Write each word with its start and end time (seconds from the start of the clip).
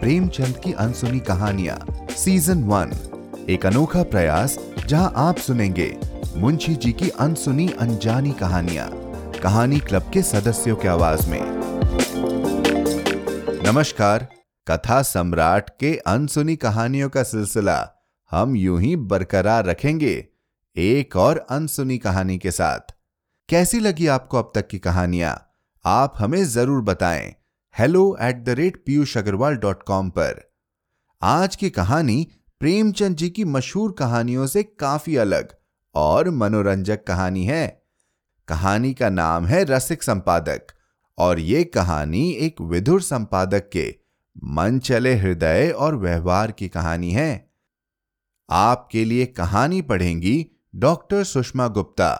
प्रेमचंद 0.00 0.56
की 0.56 0.72
अनसुनी 0.72 1.20
कहानियाँ 1.20 1.76
season 2.10 2.62
one 2.64 2.90
एक 3.50 3.64
अनोखा 3.66 4.02
प्रयास, 4.02 4.58
जहाँ 4.86 5.12
आप 5.16 5.36
सुनेंगे 5.36 5.88
मुंशी 6.36 6.74
जी 6.74 6.92
की 6.92 7.08
अनसुनी 7.08 7.68
अनजानी 7.80 8.32
कहानियाँ, 8.32 8.88
कहानी 9.42 9.78
क्लब 9.80 10.10
के 10.12 10.22
सदस्यों 10.22 10.76
की 10.76 10.88
आवाज़ 10.88 11.28
में। 11.30 11.40
नमस्कार, 13.66 14.26
कथा 14.66 15.00
सम्राट 15.02 15.70
के 15.80 15.94
अनसुनी 16.06 16.56
कहानियों 16.56 17.08
का 17.08 17.22
सिलसिला 17.22 17.78
हम 18.30 18.56
यूँ 18.56 18.80
ही 18.80 18.94
बरकरार 18.96 19.64
रखेंगे 19.64 20.14
एक 20.76 21.16
और 21.16 21.46
अनसुनी 21.50 21.98
कहानी 21.98 22.38
के 22.38 22.50
साथ। 22.50 22.94
कैसी 23.48 23.80
लगी 23.80 24.06
आपको 24.06 24.38
अब 24.38 24.52
तक 24.54 24.68
की 24.68 24.78
कहानियाँ? 24.78 25.34
आप 25.84 26.14
हमें 26.18 26.44
ज़रूर 26.44 26.82
बताएँ। 26.82 27.34
Hello 27.78 28.16
at 28.22 28.36
the 28.36 28.48
rate 28.48 28.76
Piyush 28.86 29.16
Agarwal 29.16 29.56
dot 29.56 29.82
com 29.82 30.10
पर। 30.10 30.54
आज 31.22 31.56
की 31.56 31.70
कहानी 31.70 32.26
प्रेमचंद 32.60 33.16
जी 33.16 33.30
की 33.30 33.44
मशहूर 33.44 33.92
कहानियों 33.92 34.46
से 34.46 34.62
काफ़ी 34.62 35.16
अलग 35.16 35.54
और 35.94 36.30
मनोरंजक 36.30 37.04
कहानी 37.04 37.44
है। 37.44 37.82
कहानी 38.48 38.94
का 38.94 39.10
नाम 39.10 39.46
है 39.46 39.64
रसिक 39.64 40.02
संपादक 40.02 40.66
और 41.18 41.40
ये 41.40 41.64
कहानी 41.64 42.30
एक 42.30 42.60
विधुर 42.60 43.02
संपादक 43.02 43.68
के 43.72 43.94
मन 44.44 44.78
चले 44.78 45.14
हृदय 45.14 45.70
और 45.70 45.96
व्यवहार 45.96 46.52
की 46.52 46.68
कहानी 46.68 47.10
है। 47.10 47.50
आपके 48.50 49.04
लिए 49.04 49.26
कहानी 49.26 49.82
पढ़ेंगी 49.82 50.46
डॉक्टर 50.74 51.24
सुषमा 51.24 51.68
गुप्ता, 51.68 52.14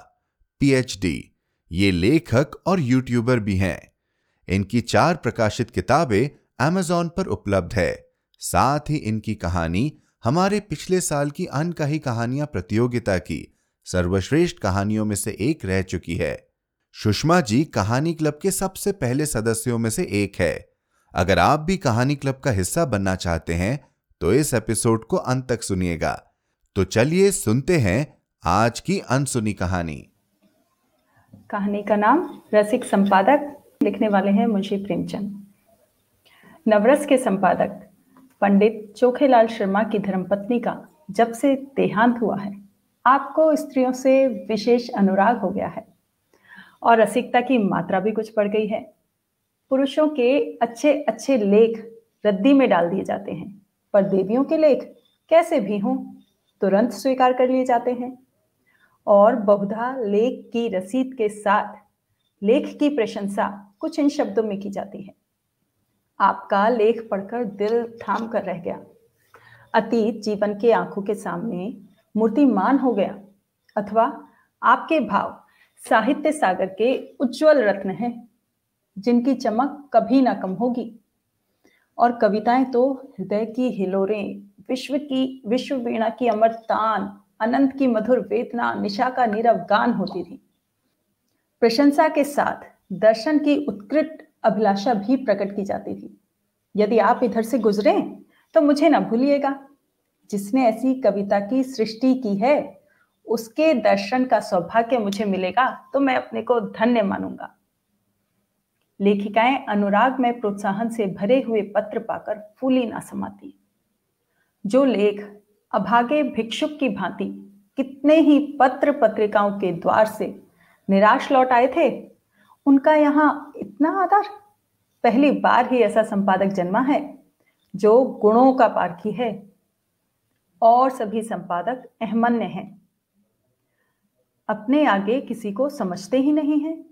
पीएचडी। 0.60 1.36
ये 1.72 1.90
लेखक 1.90 2.62
और 2.66 2.80
यूट्यूबर 2.80 3.40
भी 3.40 3.56
हैं। 3.56 3.95
इनकी 4.48 4.80
चार 4.80 5.16
प्रकाशित 5.16 5.70
किताबें 5.70 6.28
अमेजॉन 6.66 7.08
पर 7.08 7.27
उपलब्ध 7.27 7.75
है। 7.75 8.06
साथ 8.41 8.91
ही 8.91 8.97
इनकी 8.97 9.34
कहानी 9.34 9.92
हमारे 10.25 10.61
पिछले 10.61 11.00
साल 11.00 11.30
की 11.30 11.47
अनकही 11.47 11.98
कहानियाँ 11.98 12.47
प्रतियोगिता 12.47 13.19
की, 13.19 13.58
सर्वश्रेष्ठ 13.86 14.58
कहानियों 14.58 15.05
में 15.05 15.17
से 15.17 15.36
एक 15.41 15.64
रह 15.64 15.83
चुकी 15.83 16.17
है। 16.17 16.47
सुषमा 16.94 17.41
जी 17.41 17.64
कहानी 17.64 18.14
क्लब 18.14 18.39
के 18.42 18.50
सबसे 18.50 18.92
पहले 18.92 19.27
सदस्यों 19.27 19.78
में 19.78 19.91
से 19.91 20.06
एक 20.12 20.41
है। 20.41 20.69
अगर 21.14 21.39
आप 21.39 21.61
भी 21.61 21.77
कहानी 21.77 22.14
क्लब 22.17 22.41
का 22.44 22.50
हिस्सा 22.50 22.84
बनना 22.84 23.14
चाहते 23.14 23.55
हैं 23.55 23.78
तो 24.20 24.33
इस 24.33 24.55
एपिसोड 24.55 25.05
को 25.05 25.17
अंत 25.17 25.48
तक 25.48 25.62
सुनिएगा। 25.62 26.12
तो 26.77 26.84
चलिए 26.84 27.30
सुनते 27.30 27.78
हैं 27.78 28.22
आज 28.44 28.80
की 28.80 28.98
अनसुनी 29.00 29.52
कहानी। 29.52 29.97
कहानी 31.50 31.83
का 31.83 31.97
नाम 31.97 32.42
रसिक 32.55 32.84
संपादक 32.84 33.52
लिखने 33.82 34.08
वाले 34.08 34.30
हैं 34.30 34.46
मुंशी 34.46 34.77
प्रेमचंद। 34.77 35.46
नवरस 36.69 37.06
के 37.06 37.16
संपादक, 37.19 37.91
पंडित 38.41 38.92
चोखेलाल 38.96 39.46
शर्मा 39.46 39.83
की 39.83 39.98
धर्मपत्नी 39.98 40.61
का 40.61 40.86
जब 41.11 41.33
से 41.33 41.55
देहांत 41.77 42.20
हुआ 42.20 42.36
है, 42.36 42.52
आपको 43.06 43.56
स्त्रियों 43.56 43.92
से 43.92 44.27
विशेष 44.27 44.89
अनुराग 44.89 45.39
हो 45.39 45.51
गया 45.51 45.68
है 45.68 45.86
और 46.83 47.01
रसिकता 47.01 47.40
की 47.40 47.58
मात्रा 47.58 48.01
भी 48.01 48.12
कुछ 48.12 48.33
बढ़ 48.36 48.48
गई 48.48 48.67
है। 48.67 48.80
पुरुषों 49.70 50.08
के 50.08 50.58
अच्छे 50.62 50.92
अच्छे 51.02 51.36
लेख 51.36 51.92
रद्दी 52.27 52.52
में 52.52 52.68
डाल 52.68 52.90
दिए 52.90 53.05
जाते 53.05 53.33
हैं, 53.33 53.62
पर 53.92 54.02
देवियों 54.02 54.45
के 54.45 54.56
लेख 54.56 54.95
कैसे 55.28 55.61
भी 55.61 55.78
हों, 55.78 55.96
तुरंत 56.61 56.90
स्वीकार 56.90 57.33
कर 57.33 57.48
लिए 57.48 57.64
जाते 57.64 57.92
हैं। 57.92 58.17
और 59.06 59.36
बहुधा 59.36 59.96
लेख 59.96 60.51
की 60.52 60.68
रसीद 60.68 61.14
के 61.14 61.28
साथ, 61.28 61.74
लेख 62.42 62.77
की 62.78 62.89
प्रशंसा 62.89 63.65
कुछ 63.79 63.98
इन 63.98 64.09
शब्दों 64.09 64.42
में 64.42 64.61
की 64.61 64.70
जाती 64.70 65.03
है। 65.03 65.14
आपका 66.20 66.69
लेख 66.69 67.09
पढ़कर 67.11 67.45
दिल 67.45 67.98
थाम 68.03 68.29
कर 68.29 68.42
रह 68.42 68.59
गया। 68.59 68.85
अतीत 69.75 70.23
जीवन 70.23 70.61
के 70.61 70.73
आँखों 70.73 71.03
के 71.03 71.14
सामने 71.14 71.81
मूर्तिमान 72.17 72.79
हो 72.79 72.92
गया। 72.92 73.20
अथवा 73.77 74.29
आपके 74.63 75.01
भाव 75.01 75.45
साहित्य 75.89 76.33
सागर 76.33 76.67
के 76.67 77.17
उज्जवल 77.20 77.63
रत्न 77.63 77.91
हैं, 77.91 78.29
जिनकी 78.98 79.35
चमक 79.35 79.91
कभी 79.93 80.23
ना 80.23 80.35
कम 80.35 80.51
होगी। 80.51 81.01
और 81.98 82.19
कविताएँ 82.19 82.64
तो 82.64 83.13
हृदय 83.19 83.47
की 83.47 83.70
हिलोरें, 83.70 84.51
विश्व 84.69 84.98
की, 84.98 85.43
विश्व 85.47 85.77
वीणा 85.77 86.08
की 86.08 86.29
अमर 86.29 86.53
तान, 86.53 87.20
अनंत 87.41 87.77
की 87.77 87.87
मधुर 87.87 88.20
वेदना, 88.20 88.75
निशा 88.75 89.11
का 89.11 89.27
नीरव 89.27 89.57
गान 89.57 89.93
होती 89.93 90.25
थी। 90.25 90.43
प्रशंसा 91.61 92.08
के 92.08 92.25
साथ 92.25 92.76
दर्शन 92.91 93.39
की 93.39 93.57
उत्कृष्ट 93.67 94.23
अभिलाषा 94.45 94.95
भी 94.95 95.17
प्रकट 95.17 95.55
की 95.57 95.64
जाती 95.64 95.95
थी। 95.95 96.17
यदि 96.74 96.98
आप 96.98 97.20
इधर 97.23 97.42
से 97.42 97.58
गुजरे 97.58 98.01
तो 98.55 98.61
मुझे 98.61 98.89
ना 98.89 99.01
भूलिएगा। 99.01 99.58
जिसने 100.30 100.67
ऐसी 100.67 100.95
कविता 101.01 101.41
की 101.41 101.63
सृष्टि 101.64 102.14
की 102.14 102.36
है, 102.36 102.80
उसके 103.27 103.73
दर्शन 103.75 104.25
का 104.25 104.41
सौभाग्य 104.41 104.98
मुझे 104.98 105.25
मिलेगा 105.25 105.69
तो 105.92 106.01
मैं 106.01 106.17
अपने 106.17 106.42
को 106.42 106.61
धन्य 106.61 107.02
मानूँगा। 107.02 107.52
लेखिकाएँ 109.01 109.64
अनुराग 109.69 110.20
में 110.20 110.41
प्रोत्साहन 110.41 110.89
से 110.89 111.07
भरे 111.07 111.41
हुए 111.41 111.63
पत्र 111.75 111.98
पाकर 111.98 112.41
फूली 112.58 112.86
ना 112.86 113.01
समाती। 113.01 113.55
जो 114.64 114.85
लेख 114.85 115.23
अभागे 115.73 116.23
भिक्षुक 116.23 116.79
की 116.80 116.89
भांति 116.89 117.25
कितने 117.79 118.14
ही 118.14 118.39
पत्र 118.61 118.92
पत्रिकाओं 118.92 119.51
के 119.61 119.73
द्वार 119.73 120.07
से 120.07 120.27
निराश 120.89 121.30
लौट 121.33 121.48
आए 121.48 121.67
थे 121.67 121.89
उनका 122.66 122.94
यहाँ 122.94 123.52
इतना 123.56 124.02
आदर। 124.02 124.22
पहली 125.04 125.30
बार 125.30 125.72
ही 125.72 125.78
ऐसा 125.78 126.02
संपादक 126.02 126.46
जन्मा 126.46 126.80
है, 126.80 127.18
जो 127.77 128.04
गुणों 128.04 128.52
का 128.54 128.69
पारखी 128.69 129.10
है। 129.10 129.52
और 130.62 130.90
सभी 130.90 131.22
संपादक 131.22 131.88
अहमन्य 132.02 132.44
हैं। 132.44 132.82
अपने 134.49 134.87
आगे 134.87 135.20
किसी 135.20 135.52
को 135.52 135.69
समझते 135.69 136.19
ही 136.19 136.32
नहीं 136.32 136.60
है। 136.60 136.84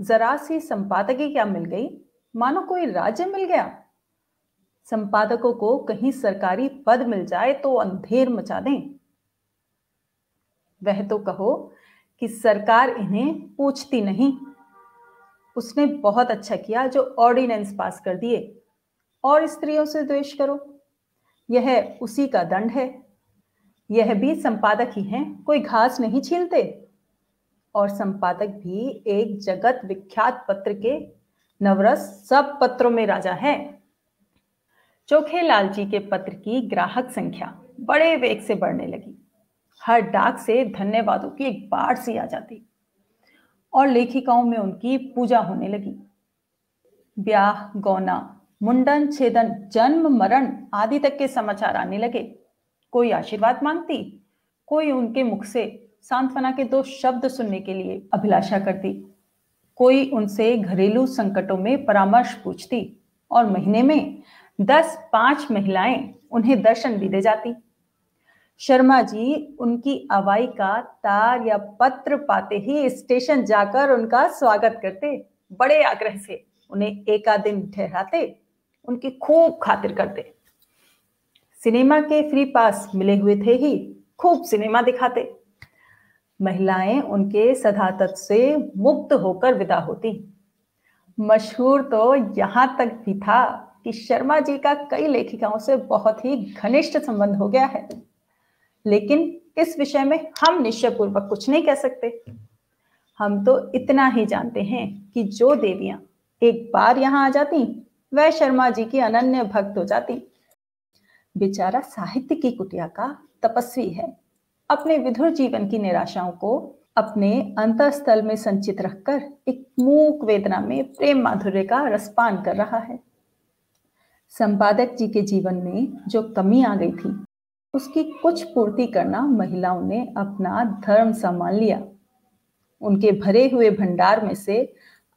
जरा 0.00 0.36
सी 0.36 0.60
संपादकी 0.60 1.32
क्या 1.32 1.44
मिल 1.44 1.64
गई? 1.64 2.00
मानो 2.36 2.60
कोई 2.60 2.86
राज्य 2.86 3.24
मिल 3.24 3.44
गया। 3.44 3.82
संपादकों 4.84 5.52
को 5.52 5.78
कहीं 5.78 6.12
सरकारी 6.12 6.68
पद 6.68 7.06
मिल 7.06 7.26
जाए 7.26 7.52
तो 7.52 7.74
अंधेर 7.74 8.28
मचा 8.28 8.60
दें। 8.60 8.94
वह 10.84 11.08
तो 11.08 11.18
कहो 11.18 11.72
कि 12.20 12.28
सरकार 12.28 12.88
इन्हें 12.88 13.54
पूछती 13.54 14.00
नहीं। 14.00 14.38
उसने 15.56 15.86
बहुत 15.86 16.30
अच्छा 16.30 16.56
किया 16.56 16.86
जो 16.86 17.14
ऑर्डिनेंस 17.18 17.74
पास 17.78 18.00
कर 18.00 18.14
दिए। 18.14 18.58
और 19.24 19.46
स्त्रियों 19.46 19.84
से 19.84 20.02
द्वेष 20.02 20.32
करो। 20.32 20.80
यह 21.50 21.98
उसी 22.02 22.26
का 22.26 22.44
दंड 22.44 22.70
है। 22.70 23.02
यह 23.90 24.14
भी 24.14 24.40
संपादक 24.40 24.90
ही 24.92 25.02
हैं, 25.02 25.42
कोई 25.42 25.60
घास 25.60 26.00
नहीं 26.00 26.20
छीलते। 26.20 26.88
और 27.74 27.88
संपादक 27.88 28.46
भी 28.46 29.04
एक 29.06 29.38
जगत 29.38 29.80
विख्यात 29.84 30.46
पत्र 30.48 30.72
के 30.72 31.12
नवरस 31.62 32.26
सब 32.28 32.58
पत्रों 32.60 32.90
में 32.90 33.06
राजा 33.06 33.32
है। 33.32 33.82
चोखे 35.08 35.42
लाल 35.42 35.68
जी 35.68 35.86
के 35.86 35.98
पत्र 35.98 36.34
की 36.34 36.68
ग्राहक 36.68 37.10
संख्या 37.10 37.62
बड़े 37.80 38.16
वेग 38.16 38.40
से 38.40 38.54
बढ़ने 38.54 38.86
लगी। 38.86 39.28
हर 39.86 40.00
डाक 40.00 40.38
से 40.38 40.64
धन्यवादों 40.64 41.30
की 41.30 41.44
एक 41.44 41.70
बाढ़ 41.70 41.98
सी 41.98 42.16
आ 42.16 42.26
जाती। 42.26 42.71
और 43.74 43.88
लेखिकाओं 43.88 44.42
में 44.42 44.58
उनकी 44.58 44.96
पूजा 44.96 45.38
होने 45.38 45.68
लगी। 45.68 45.94
ब्याह, 47.18 47.78
गौना, 47.78 48.40
मुंडन, 48.62 49.10
छेदन, 49.10 49.68
जन्म, 49.72 50.08
मरण 50.16 50.56
आदि 50.74 50.98
तक 50.98 51.18
के 51.18 51.28
समाचार 51.28 51.76
आने 51.76 51.98
लगे। 51.98 52.22
कोई 52.92 53.10
आशीर्वाद 53.10 53.62
मांगती, 53.62 54.26
कोई 54.66 54.90
उनके 54.90 55.22
मुख 55.22 55.44
से 55.44 55.90
सांत्वना 56.02 56.50
के 56.50 56.64
दो 56.64 56.82
शब्द 56.82 57.28
सुनने 57.28 57.60
के 57.60 57.74
लिए 57.74 58.08
अभिलाषा 58.12 58.58
करती। 58.58 58.92
कोई 59.76 60.10
उनसे 60.10 60.56
घरेलू 60.56 61.06
संकटों 61.06 61.56
में 61.56 61.84
परामर्श 61.84 62.34
पूछती 62.34 63.00
और 63.30 63.50
महीने 63.50 63.82
में 63.82 64.22
दस 64.60 65.08
पाँच 65.12 65.46
महिलाएँ 65.50 66.14
उन्हें 66.30 66.62
दर्शन 66.62 66.96
भी 66.98 67.08
दे 67.08 67.20
जाती। 67.20 67.54
शर्मा 68.60 69.00
जी, 69.02 69.56
उनकी 69.60 69.96
अवाई 70.12 70.46
का 70.46 70.80
तार 70.80 71.46
या 71.46 71.56
पत्र 71.80 72.16
पाते 72.16 72.56
ही 72.56 72.90
स्टेशन 72.90 73.44
जाकर 73.44 73.90
उनका 73.90 74.26
स्वागत 74.28 74.78
करते। 74.82 75.16
बड़े 75.52 75.82
आग्रह 75.82 76.16
से 76.16 76.44
उन्हें 76.70 77.04
एका 77.08 77.36
दिन 77.36 77.60
ठहराते, 77.70 78.20
उनकी 78.88 79.10
खूब 79.18 79.58
खातिर 79.62 79.92
करते। 79.92 80.22
सिनेमा 81.62 82.00
के 82.00 82.20
फ्री 82.30 82.44
पास 82.44 82.88
मिले 82.94 83.16
हुए 83.16 83.36
थे 83.36 83.54
ही 83.54 83.74
खूब 84.18 84.44
सिनेमा 84.44 84.82
दिखाते। 84.82 85.28
महिलाएँ 86.40 87.00
उनके 87.00 87.54
सदातत 87.54 88.14
से 88.18 88.56
मुक्त 88.56 89.12
होकर 89.14 89.54
विदा 89.54 89.78
होती। 89.80 90.14
मशहूर 91.18 91.82
तो 91.82 92.14
यहाँ 92.38 92.66
तक 92.78 92.94
भी 93.04 93.18
था 93.20 93.44
कि 93.84 93.92
शर्मा 93.92 94.38
जी 94.40 94.56
का 94.58 94.74
कई 94.90 95.06
लेखिकाओं 95.06 95.58
से 95.58 95.76
बहुत 95.76 96.24
ही 96.24 96.36
घनिष्ठ 96.54 96.98
संबंध 96.98 97.36
हो 97.36 97.48
गया 97.48 97.66
है। 97.66 97.86
लेकिन 98.86 99.40
इस 99.58 99.78
विषय 99.78 100.04
में 100.04 100.18
हम 100.40 100.62
निश्चय 100.62 100.90
पूर्वक 100.90 101.26
कुछ 101.28 101.48
नहीं 101.48 101.62
कह 101.62 101.74
सकते। 101.74 102.22
हम 103.20 103.44
तो 103.44 103.72
इतना 103.74 104.06
ही 104.08 104.26
जानते 104.26 104.62
हैं 104.62 104.86
कि 105.14 105.24
जो 105.24 105.54
देवियाँ 105.54 106.02
एक 106.42 106.70
बार 106.74 106.98
यहाँ 106.98 107.24
आ 107.26 107.28
जाती, 107.28 107.64
वह 108.14 108.30
शर्मा 108.30 108.68
जी 108.70 108.84
की 108.84 108.98
अनन्य 108.98 109.42
भक्त 109.44 109.78
हो 109.78 109.84
जाती। 109.84 110.14
बेचारा 111.34 111.80
साहित्य 111.80 112.34
की 112.34 112.50
कुटिया 112.50 112.86
का 112.86 113.06
तपस्वी 113.42 113.88
है। 113.88 114.16
अपने 114.70 114.98
विधुर 114.98 115.30
जीवन 115.30 115.68
की 115.68 115.78
निराशाओं 115.78 116.30
को 116.32 116.78
अपने 116.96 117.32
अंतस्थल 117.58 118.22
में 118.22 118.34
संचित 118.36 118.80
रखकर 118.80 119.22
एक 119.48 119.66
मूक 119.78 120.24
वेदना 120.24 120.60
में 120.60 120.92
प्रेम 120.92 121.20
माधुर्य 121.22 121.64
का 121.64 121.82
रसपान 121.88 122.42
कर 122.42 122.56
रहा 122.56 122.78
है। 122.78 122.98
संपादक 124.34 124.94
जी 124.94 125.08
के 125.08 125.22
जीवन 125.22 125.54
में 125.54 125.98
जो 126.08 126.22
कमी 126.36 126.62
आ 126.62 126.74
गई 126.74 126.92
थी 126.92 127.08
उसकी 127.74 128.02
कुछ 128.12 128.42
पूर्ति 128.44 128.86
करना 128.86 129.20
महिलाओं 129.20 129.80
ने 129.82 130.00
अपना 130.16 130.64
धर्म 130.86 131.12
संभाल 131.12 131.54
लिया। 131.54 131.82
उनके 132.80 133.12
भरे 133.12 133.48
हुए 133.48 133.70
भंडार 133.70 134.24
में 134.24 134.34
से 134.34 134.56